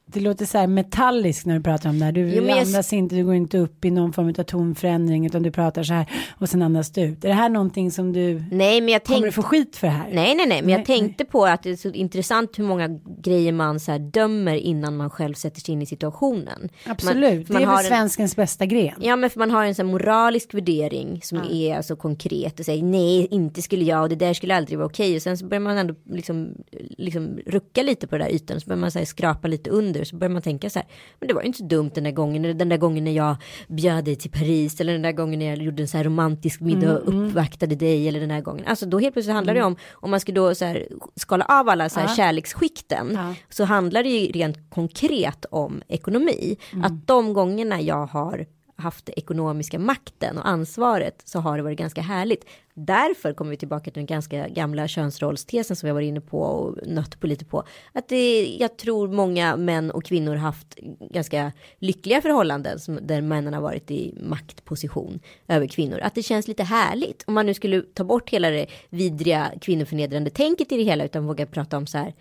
Det 0.06 0.20
låter 0.20 0.46
så 0.46 0.58
här 0.58 0.66
metalliskt 0.66 1.46
när 1.46 1.54
du 1.54 1.62
pratar 1.62 1.90
om 1.90 1.98
det 1.98 2.04
här. 2.04 2.12
Du 2.12 2.20
Jo, 2.28 2.40
men 2.42 2.50
jag- 2.50 2.58
andas 2.66 2.92
inte, 2.92 3.14
du 3.14 3.24
går 3.24 3.34
inte 3.34 3.58
upp 3.58 3.84
i 3.84 3.90
någon 3.90 4.12
form 4.12 4.28
av 4.38 4.42
tonförändring 4.42 5.26
utan 5.26 5.42
du 5.42 5.50
pratar 5.50 5.82
så 5.82 5.94
här 5.94 6.10
och 6.38 6.48
sen 6.48 6.62
andas 6.62 6.90
du 6.90 7.00
ut. 7.00 7.24
Är 7.24 7.28
det 7.28 7.34
här 7.34 7.48
någonting 7.48 7.90
som 7.90 8.12
du 8.12 8.44
Nej, 8.50 8.80
men 8.80 8.92
jag 8.92 9.04
kommer 9.04 9.20
tänkte 9.20 9.28
du 9.28 9.32
få 9.32 9.42
skit 9.42 9.76
för 9.76 9.86
det 9.86 9.92
här? 9.92 10.10
Nej, 10.12 10.34
nej, 10.34 10.46
nej, 10.46 10.62
men 10.62 10.66
Nej, 10.66 10.76
jag 10.76 10.84
tänkte 10.86 11.24
på 11.24 11.44
att 11.46 11.62
det 11.62 11.70
är 11.70 11.76
så 11.76 11.88
intressant 11.88 12.58
hur 12.58 12.64
många 12.64 12.88
grejer 13.22 13.52
man 13.52 13.80
så 13.80 13.92
här 13.92 13.98
dömer 13.98 14.54
innan 14.56 14.96
man 14.96 15.10
själv 15.10 15.34
sätter 15.34 15.60
sig 15.60 15.72
in 15.72 15.82
i 15.82 15.86
situationen. 15.86 16.68
Absolut, 16.86 17.48
Man, 17.48 17.62
det 17.62 17.66
är 17.66 17.70
väl 17.70 17.78
en, 17.78 17.84
svenskens 17.84 18.36
bästa 18.36 18.66
gren. 18.66 18.94
Ja, 19.00 19.16
men 19.16 19.30
för 19.30 19.38
man 19.38 19.50
har 19.50 19.64
en 19.64 19.74
sån 19.74 19.86
moralisk 19.86 20.54
värdering 20.54 21.20
som 21.22 21.38
är 21.50 21.76
alltså 21.76 21.96
konkret 21.96 22.60
och 22.60 22.66
säger 22.66 22.82
nej, 22.82 23.26
inte 23.30 23.62
skulle 23.62 23.84
jag 23.84 24.02
och 24.02 24.08
det 24.08 24.16
där 24.16 24.34
skulle 24.34 24.56
aldrig 24.56 24.78
vara 24.78 24.86
okej. 24.86 25.16
Och 25.16 25.22
sen 25.22 25.38
så 25.38 25.46
börjar 25.46 25.60
man 25.60 25.78
ändå 25.78 25.94
liksom, 26.10 26.54
liksom 26.98 27.38
rucka 27.46 27.82
lite 27.82 28.06
på 28.06 28.18
den 28.18 28.26
där 28.28 28.34
ytan, 28.34 28.60
så 28.60 28.66
börjar 28.66 28.80
man 28.80 28.90
så 28.90 28.98
här, 28.98 29.06
skrapa 29.06 29.48
lite 29.48 29.70
under, 29.70 29.93
så 30.04 30.16
börjar 30.16 30.32
man 30.32 30.42
tänka 30.42 30.70
så 30.70 30.78
här, 30.78 30.88
men 31.20 31.28
det 31.28 31.34
var 31.34 31.40
ju 31.42 31.46
inte 31.46 31.58
så 31.58 31.64
dumt 31.64 31.90
den 31.94 32.04
där 32.04 32.10
gången, 32.10 32.44
eller 32.44 32.54
den 32.54 32.68
där 32.68 32.76
gången 32.76 33.04
när 33.04 33.12
jag 33.12 33.36
bjöd 33.68 34.04
dig 34.04 34.16
till 34.16 34.30
Paris, 34.30 34.80
eller 34.80 34.92
den 34.92 35.02
där 35.02 35.12
gången 35.12 35.38
när 35.38 35.46
jag 35.46 35.58
gjorde 35.58 35.82
en 35.82 35.88
så 35.88 35.96
här 35.96 36.04
romantisk 36.04 36.60
middag 36.60 36.98
och 36.98 37.26
uppvaktade 37.26 37.74
dig, 37.74 38.08
eller 38.08 38.20
den 38.20 38.28
där 38.28 38.40
gången. 38.40 38.64
Alltså 38.66 38.86
då 38.86 38.98
helt 38.98 39.12
plötsligt 39.14 39.34
handlar 39.34 39.54
det 39.54 39.62
om, 39.62 39.76
om 39.92 40.10
man 40.10 40.20
ska 40.20 40.32
då 40.32 40.54
så 40.54 40.64
här 40.64 40.88
skala 41.16 41.44
av 41.44 41.68
alla 41.68 41.88
så 41.88 42.00
här 42.00 42.16
kärleksskikten, 42.16 43.10
Ja. 43.14 43.34
så 43.50 43.64
handlar 43.64 44.02
det 44.02 44.08
ju 44.08 44.32
rent 44.32 44.70
konkret 44.70 45.44
om 45.50 45.82
ekonomi. 45.88 46.56
Att 46.82 47.06
de 47.06 47.32
gångerna 47.32 47.80
jag 47.80 48.06
har 48.06 48.46
haft 48.76 49.08
ekonomiska 49.08 49.78
makten 49.78 50.38
och 50.38 50.48
ansvaret 50.48 51.22
så 51.24 51.38
har 51.38 51.56
det 51.56 51.62
varit 51.62 51.78
ganska 51.78 52.00
härligt. 52.00 52.44
Därför 52.74 53.32
kommer 53.32 53.50
vi 53.50 53.56
tillbaka 53.56 53.84
till 53.84 53.92
den 53.92 54.06
ganska 54.06 54.48
gamla 54.48 54.88
könsrollstesen 54.88 55.76
som 55.76 55.86
jag 55.86 55.94
var 55.94 56.00
inne 56.00 56.20
på 56.20 56.40
och 56.40 56.86
nött 56.86 57.20
på 57.20 57.26
lite 57.26 57.44
på. 57.44 57.64
Att 57.92 58.08
det, 58.08 58.56
jag 58.60 58.76
tror 58.76 59.08
många 59.08 59.56
män 59.56 59.90
och 59.90 60.04
kvinnor 60.04 60.36
haft 60.36 60.78
ganska 61.10 61.52
lyckliga 61.78 62.22
förhållanden 62.22 62.78
som, 62.78 62.98
där 63.02 63.20
männen 63.20 63.54
har 63.54 63.60
varit 63.60 63.90
i 63.90 64.14
maktposition 64.20 65.20
över 65.48 65.66
kvinnor. 65.66 66.00
Att 66.00 66.14
det 66.14 66.22
känns 66.22 66.48
lite 66.48 66.62
härligt. 66.62 67.24
Om 67.26 67.34
man 67.34 67.46
nu 67.46 67.54
skulle 67.54 67.82
ta 67.82 68.04
bort 68.04 68.30
hela 68.30 68.50
det 68.50 68.66
vidriga 68.90 69.52
kvinnoförnedrande 69.60 70.30
tänket 70.30 70.72
i 70.72 70.76
det 70.76 70.82
hela 70.82 71.04
utan 71.04 71.26
våga 71.26 71.46
prata 71.46 71.76
om 71.76 71.86
så 71.86 71.98
här 71.98 72.14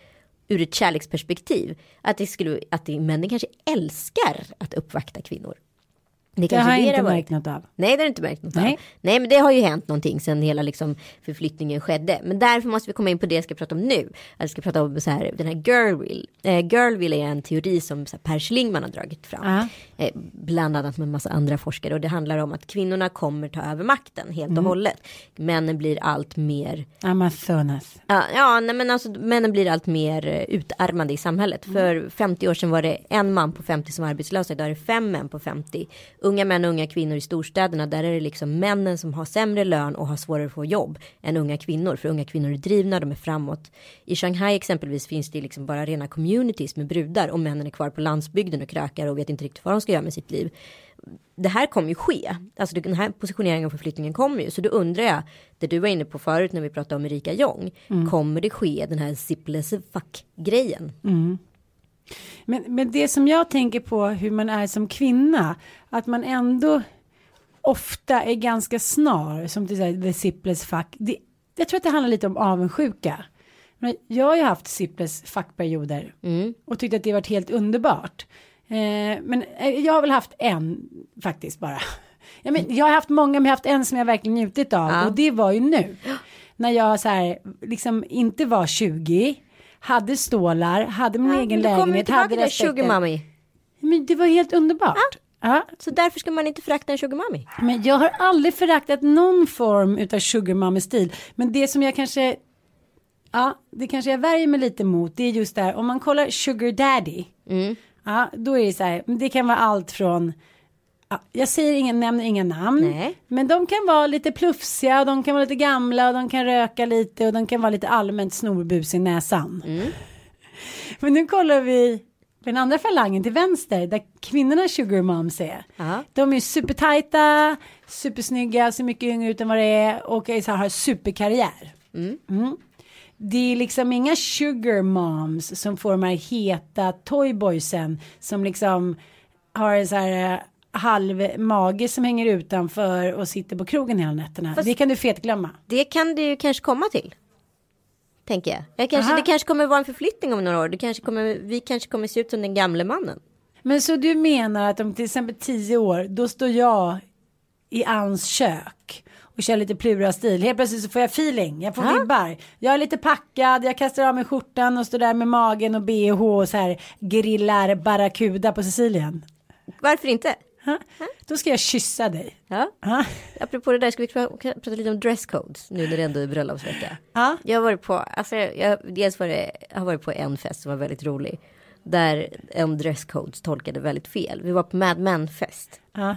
ur 0.48 0.62
ett 0.62 0.76
kärleksperspektiv. 0.76 1.80
Att, 2.02 2.18
det 2.18 2.28
skulle, 2.28 2.60
att 2.72 2.86
det, 2.86 3.00
männen 3.00 3.30
kanske 3.30 3.48
älskar 3.66 4.46
att 4.58 4.74
uppvakta 4.74 5.22
kvinnor. 5.22 5.58
Det, 6.36 6.48
Det 6.48 6.56
har 6.58 6.70
jag 6.72 6.80
inte 6.80 7.02
varit. 7.02 7.14
märkt 7.14 7.30
något 7.30 7.48
av. 7.48 7.66
Nej, 7.76 7.90
det 7.92 7.98
har 7.98 7.98
du 7.98 8.08
inte 8.08 8.22
märkt 8.22 8.44
något 8.44 8.56
Nej. 8.56 8.74
av. 8.74 8.80
Nej, 9.02 9.20
men 9.20 9.30
det 9.30 9.36
har 9.38 9.52
ju 9.52 9.62
hänt 9.62 9.88
någonting 9.88 10.20
sen 10.20 10.42
hela 10.42 10.62
liksom 10.62 10.96
förflyttningen 11.22 11.82
skedde. 11.82 12.22
Men 12.24 12.40
därför 12.40 12.70
måste 12.70 12.90
vi 12.90 12.94
komma 12.94 13.10
in 13.10 13.20
på 13.20 13.26
det 13.26 13.36
jag 13.36 13.44
ska 13.44 13.56
prata 13.56 13.76
om 13.76 13.82
nu. 13.82 14.10
Jag 14.38 14.50
ska 14.50 14.62
prata 14.62 14.84
om 14.84 15.02
så 15.02 15.10
här, 15.12 15.32
den 15.38 15.48
här 15.48 15.54
Girlwill. 15.66 16.28
Eh, 16.44 16.60
Girlwill 16.68 17.14
är 17.14 17.18
en 17.26 17.42
teori 17.42 17.82
som 17.82 18.06
så 18.06 18.16
här, 18.16 18.22
Per 18.22 18.40
Schlingmann 18.40 18.84
har 18.84 18.90
dragit 18.90 19.28
fram. 19.28 19.42
Ja. 19.44 19.60
Eh, 19.62 19.68
bland 20.34 20.78
annat 20.78 20.98
med 20.98 21.06
en 21.06 21.12
massa 21.12 21.30
andra 21.30 21.58
forskare. 21.58 21.94
Och 21.94 22.02
det 22.02 22.08
handlar 22.08 22.38
om 22.38 22.54
att 22.54 22.68
kvinnorna 22.68 23.10
kommer 23.10 23.48
ta 23.48 23.62
över 23.62 23.84
makten 23.84 24.34
helt 24.34 24.58
och 24.58 24.64
hållet. 24.64 25.08
Männen 25.36 25.78
blir 25.78 25.98
allt 26.02 26.38
mer 26.38 26.86
Amazonas. 27.02 28.02
Ja, 28.08 28.24
ja 28.36 28.60
nej, 28.60 28.76
men 28.76 28.92
alltså 28.92 29.10
männen 29.10 29.52
blir 29.52 29.72
allt 29.72 29.86
mer 29.86 30.28
eh, 30.28 30.56
utarmade 30.56 31.14
i 31.14 31.18
samhället. 31.18 31.66
För 31.66 32.10
50 32.10 32.48
år 32.48 32.54
sedan 32.54 32.70
var 32.70 32.82
det 32.82 32.98
en 33.10 33.34
man 33.34 33.52
på 33.52 33.64
50 33.64 33.92
som 33.92 34.04
var 34.04 34.10
arbetslös. 34.10 34.52
Idag 34.52 34.66
är 34.66 34.70
det 34.70 34.76
fem 34.76 35.12
män 35.12 35.30
på 35.30 35.40
50. 35.40 35.88
Unga 36.20 36.46
män 36.46 36.66
och 36.66 36.70
unga 36.70 36.88
kvinnor 36.88 37.18
i 37.18 37.22
storstäderna. 37.22 37.88
Där 37.88 38.04
är 38.04 38.14
det 38.14 38.20
liksom 38.20 38.60
männen 38.60 38.98
som 38.98 39.14
har 39.14 39.26
sämre 39.26 39.64
lön 39.64 39.96
och 39.96 40.08
har 40.08 40.18
svårare 40.18 40.46
att 40.46 40.54
få 40.54 40.66
jobb 40.66 41.00
än 41.22 41.38
unga 41.38 41.58
kvinnor. 41.58 41.96
För 41.96 42.10
unga 42.10 42.26
kvinnor 42.26 42.52
är 42.52 42.58
drivna, 42.58 43.00
de 43.00 43.12
är 43.12 43.16
framåt. 43.16 43.72
I 44.06 44.16
Shanghai 44.16 44.56
exempelvis 44.56 45.08
finns 45.08 45.32
det 45.32 45.42
liksom 45.42 45.66
bara 45.66 45.86
rena 45.86 46.08
communities 46.08 46.76
med 46.76 46.88
brudar. 46.88 47.28
Och 47.28 47.40
männen 47.40 47.68
är 47.68 47.72
kvar 47.72 47.90
på 47.90 48.02
landsbygden 48.02 48.62
och 48.62 48.70
krökar 48.70 49.08
och 49.08 49.18
vet 49.18 49.30
inte 49.30 49.44
riktigt 49.44 49.66
vad 49.66 49.74
de 49.74 49.82
ska 49.82 49.92
göra 49.94 50.02
med 50.02 50.14
sitt 50.14 50.32
liv 50.32 50.52
det 51.36 51.50
här 51.50 51.66
kommer 51.66 51.90
ju 51.90 51.96
ske. 51.96 52.36
Alltså 52.58 52.76
den 52.80 52.94
här 52.94 53.10
positioneringen 53.10 53.66
och 53.66 53.72
förflyttningen 53.72 54.14
kommer 54.14 54.44
ju. 54.44 54.52
Så 54.52 54.62
då 54.62 54.70
undrar 54.70 55.04
jag, 55.04 55.24
det 55.58 55.68
du 55.68 55.80
var 55.80 55.88
inne 55.88 56.06
på 56.06 56.20
förut 56.20 56.54
när 56.54 56.62
vi 56.62 56.70
pratade 56.70 56.96
om 56.96 57.06
Erika 57.06 57.34
Jong. 57.34 57.72
Kommer 58.10 58.42
det 58.42 58.50
ske 58.50 58.86
den 58.90 59.00
här 59.00 59.14
zipless 59.14 59.70
fuck 59.70 60.26
grejen? 60.36 60.92
Men, 62.46 62.64
men 62.68 62.92
det 62.92 63.08
som 63.08 63.28
jag 63.28 63.50
tänker 63.50 63.80
på 63.80 64.08
hur 64.08 64.32
man 64.32 64.50
är 64.50 64.68
som 64.68 64.88
kvinna, 64.88 65.56
att 65.90 66.08
man 66.08 66.24
ändå 66.24 66.82
ofta 67.62 68.24
är 68.24 68.34
ganska 68.34 68.80
snar, 68.80 69.48
som 69.48 69.68
till 69.68 69.76
exempel 69.76 70.02
the 70.02 70.14
zipless 70.14 70.66
fuck. 70.66 70.88
Det, 70.98 71.18
jag 71.56 71.68
tror 71.68 71.78
att 71.78 71.84
det 71.84 71.90
handlar 71.90 72.10
lite 72.10 72.28
om 72.28 72.38
avundsjuka. 72.38 73.26
Men 73.80 73.96
jag 74.08 74.26
har 74.26 74.36
ju 74.36 74.42
haft 74.44 74.68
zipless 74.68 75.22
fuck-perioder 75.22 76.16
och 76.66 76.80
tyckt 76.80 76.94
att 76.94 77.04
det 77.04 77.14
varit 77.14 77.28
helt 77.28 77.50
underbart. 77.50 78.26
Eh, 78.68 79.22
men 79.24 79.44
eh, 79.58 79.70
jag 79.70 79.94
har 79.94 80.02
väl 80.02 80.12
haft 80.12 80.34
en 80.40 80.78
faktiskt 81.24 81.60
bara. 81.60 81.82
Ja, 82.42 82.52
men 82.52 82.76
jag 82.76 82.86
har 82.86 82.94
haft 82.94 83.10
många, 83.10 83.32
men 83.40 83.46
jag 83.46 83.50
har 83.52 83.56
haft 83.58 83.66
en 83.66 83.86
som 83.86 83.98
jag 83.98 84.06
verkligen 84.06 84.36
njutit 84.36 84.74
av 84.74 84.90
Ja. 84.92 85.06
och 85.08 85.14
det 85.16 85.32
var 85.32 85.52
ju 85.52 85.60
nu. 85.60 85.96
När 86.56 86.70
jag 86.72 87.00
så 87.00 87.10
här, 87.10 87.38
liksom 87.62 88.04
inte 88.10 88.46
var 88.46 88.68
20, 88.68 89.36
hade 89.80 90.18
stålar, 90.18 90.86
hade 90.86 91.20
min 91.20 91.32
egen 91.32 91.64
kommer 91.64 91.76
vi 91.76 91.82
lägenhet, 91.84 92.10
hade 92.10 92.36
det, 92.36 92.46
respekten. 92.46 92.76
sugar 92.76 92.88
mommy. 92.94 93.20
Men 93.80 94.06
det 94.06 94.16
var 94.16 94.26
helt 94.26 94.54
underbart. 94.54 94.98
Ja, 95.42 95.62
Så 95.80 95.92
därför 95.92 96.20
ska 96.20 96.32
man 96.32 96.48
inte 96.48 96.62
förakta 96.62 96.92
en 96.92 96.98
sugar 96.98 97.18
mommy. 97.18 97.46
men 97.62 97.84
jag 97.84 97.96
har 97.98 98.10
aldrig 98.20 98.54
föraktat 98.54 99.02
någon 99.02 99.48
form 99.48 99.98
utav 99.98 100.20
sugar 100.20 100.54
mommy 100.56 100.82
stil. 100.82 101.14
Men 101.36 101.52
det 101.52 101.68
som 101.68 101.84
jag 101.84 101.96
kanske, 101.96 102.36
ja, 103.32 103.60
det 103.72 103.88
kanske 103.88 104.12
jag 104.12 104.18
värjer 104.18 104.48
mig 104.48 104.60
lite 104.60 104.84
mot, 104.84 105.18
det 105.18 105.24
är 105.24 105.32
just 105.32 105.56
där, 105.56 105.76
om 105.76 105.86
man 105.88 106.00
kollar 106.00 106.30
sugar 106.30 106.72
daddy, 106.72 107.26
ja, 108.04 108.30
då 108.34 108.58
är 108.58 108.66
det 108.66 108.74
så 108.74 108.84
här, 108.84 109.04
det 109.06 109.30
kan 109.30 109.48
vara 109.48 109.58
allt 109.58 109.92
från, 109.92 110.34
ja, 111.10 111.20
jag 111.32 111.48
säger 111.48 111.74
ingen, 111.74 112.00
nämner 112.00 112.24
inga 112.24 112.44
namn, 112.44 112.92
Nej. 112.92 113.18
men 113.28 113.48
de 113.48 113.66
kan 113.66 113.86
vara 113.88 114.08
lite 114.08 114.32
plufsiga, 114.32 115.00
och 115.00 115.06
de 115.06 115.24
kan 115.24 115.34
vara 115.34 115.44
lite 115.44 115.56
gamla, 115.56 116.08
och 116.08 116.14
de 116.14 116.30
kan 116.30 116.46
röka 116.46 116.86
lite, 116.86 117.28
och 117.28 117.34
de 117.34 117.48
kan 117.48 117.62
vara 117.62 117.70
lite 117.70 117.88
allmänt 117.88 118.34
snorbus 118.34 118.94
i 118.94 119.00
näsan. 119.00 119.64
Men 121.00 121.14
nu 121.14 121.26
kollar 121.26 121.62
vi 121.62 121.98
på 122.44 122.50
den 122.50 122.58
andra 122.58 122.80
falangen 122.80 123.24
till 123.24 123.32
vänster 123.32 123.88
där 123.88 124.02
kvinnorna 124.20 124.68
sugar 124.68 125.02
moms 125.02 125.42
är. 125.42 125.66
Ja. 125.76 126.04
De 126.14 126.34
är 126.34 126.40
supertajta, 126.40 127.56
supersnygga, 127.88 128.72
ser 128.72 128.84
mycket 128.84 129.04
yngre 129.08 129.30
ut 129.32 129.42
än 129.42 129.48
vad 129.48 129.58
det 129.58 129.64
är 129.64 130.08
och 130.08 130.30
är 130.30 130.42
så 130.42 130.52
här, 130.52 130.58
har 130.58 130.70
superkarriär. 130.70 131.74
Mm. 131.94 132.58
Det 133.26 133.52
är 133.52 133.56
liksom 133.56 133.92
inga 133.94 134.16
sugar 134.16 134.82
moms 134.82 135.60
som 135.62 135.78
får 135.78 135.92
de 135.92 136.04
här 136.04 136.16
heta 136.16 136.92
toyboysen 136.92 138.00
som 138.20 138.44
liksom 138.44 138.96
har 139.54 139.76
en 139.76 139.88
så 139.88 139.96
här 139.96 140.34
eh, 140.34 140.40
halv 140.72 141.40
mage 141.40 141.88
som 141.88 142.04
hänger 142.04 142.26
utanför 142.26 143.14
och 143.14 143.28
sitter 143.28 143.56
på 143.56 143.66
krogen 143.66 144.00
hela 144.00 144.12
nätterna. 144.14 144.56
Fast- 144.56 144.66
Det 144.66 144.74
kan 144.74 144.90
du 144.90 144.96
fetglömma. 144.96 145.50
Det 145.66 145.84
kan 145.86 146.16
ju 146.18 146.36
kanske 146.36 146.64
komma 146.64 146.86
till. 146.92 147.16
Tänker 148.26 148.52
jag. 148.52 148.64
jag 148.76 148.90
kanske, 148.90 149.12
Aha. 149.12 149.20
det 149.20 149.26
kanske 149.26 149.48
kommer 149.48 149.68
vara 149.68 149.80
en 149.80 149.86
förflyttning 149.86 150.34
om 150.34 150.44
några 150.44 150.60
år. 150.60 150.70
Det 150.70 150.78
kanske 150.78 151.04
kommer, 151.04 151.38
vi 151.42 151.60
kanske 151.60 151.90
kommer 151.90 152.08
se 152.08 152.20
ut 152.20 152.30
som 152.30 152.42
den 152.42 152.54
gamle 152.54 152.84
mannen. 152.84 153.20
Men 153.62 153.82
så 153.82 153.96
du 153.96 154.16
menar 154.16 154.70
att 154.70 154.80
om 154.80 154.94
till 154.94 155.06
exempel 155.06 155.36
tio 155.36 155.78
år, 155.78 156.06
då 156.10 156.28
står 156.28 156.50
jag 156.50 156.98
i 157.70 157.84
Anns 157.86 158.26
kök 158.26 159.04
och 159.38 159.44
kör 159.44 159.58
lite 159.58 159.76
plura-stil. 159.76 160.44
Helt 160.44 160.58
plötsligt 160.58 160.84
så 160.84 160.90
får 160.90 161.02
jag 161.02 161.10
feeling, 161.10 161.62
jag 161.62 161.76
får 161.76 161.86
Ja. 161.86 161.92
vibbar. 162.00 162.38
Jag 162.60 162.74
är 162.74 162.78
lite 162.78 162.98
packad, 162.98 163.64
jag 163.66 163.78
kastar 163.78 164.04
av 164.08 164.16
mig 164.16 164.26
skjortan 164.26 164.78
och 164.78 164.86
står 164.86 165.00
där 165.00 165.14
med 165.14 165.28
magen 165.28 165.76
och 165.76 165.82
bh 165.82 166.22
och 166.24 166.50
så 166.50 166.58
här 166.58 166.82
grillar 167.00 167.76
barracuda 167.76 168.52
på 168.52 168.64
Sicilien. 168.64 169.26
Varför 169.82 170.08
inte? 170.08 170.36
Ha? 170.66 170.80
Då 171.28 171.38
ska 171.38 171.50
jag 171.50 171.60
kyssa 171.60 172.10
dig. 172.10 172.36
Ja. 172.48 172.72
Ha? 172.86 173.06
Apropå 173.40 173.72
det 173.72 173.78
där, 173.78 173.92
ska 173.92 174.04
vi 174.04 174.08
pra- 174.08 174.54
prata 174.54 174.70
lite 174.70 174.90
om 174.90 175.00
dresscodes 175.00 175.72
nu 175.72 175.88
när 175.88 175.98
det 175.98 176.04
ändå 176.04 176.20
är 176.20 176.28
bröllopsvecka? 176.28 176.98
Ja. 177.14 177.38
Jag 177.44 177.58
har 177.58 177.64
varit 177.64 177.82
på, 177.82 177.94
alltså 177.94 178.36
jag, 178.36 178.78
dels 178.90 179.20
var 179.20 179.28
det, 179.28 179.52
jag 179.70 179.78
har 179.80 179.86
varit 179.86 180.02
på 180.02 180.12
en 180.12 180.38
fest 180.38 180.62
som 180.62 180.70
var 180.70 180.78
väldigt 180.78 181.04
rolig. 181.04 181.40
Där 181.84 182.30
en 182.52 182.78
dresscodes 182.78 183.42
tolkade 183.42 183.80
väldigt 183.80 184.08
fel. 184.08 184.42
Vi 184.44 184.52
var 184.52 184.64
på 184.64 184.78
Mad 184.78 184.98
Men 185.00 185.28
fest. 185.28 185.82
Ja. 185.96 186.16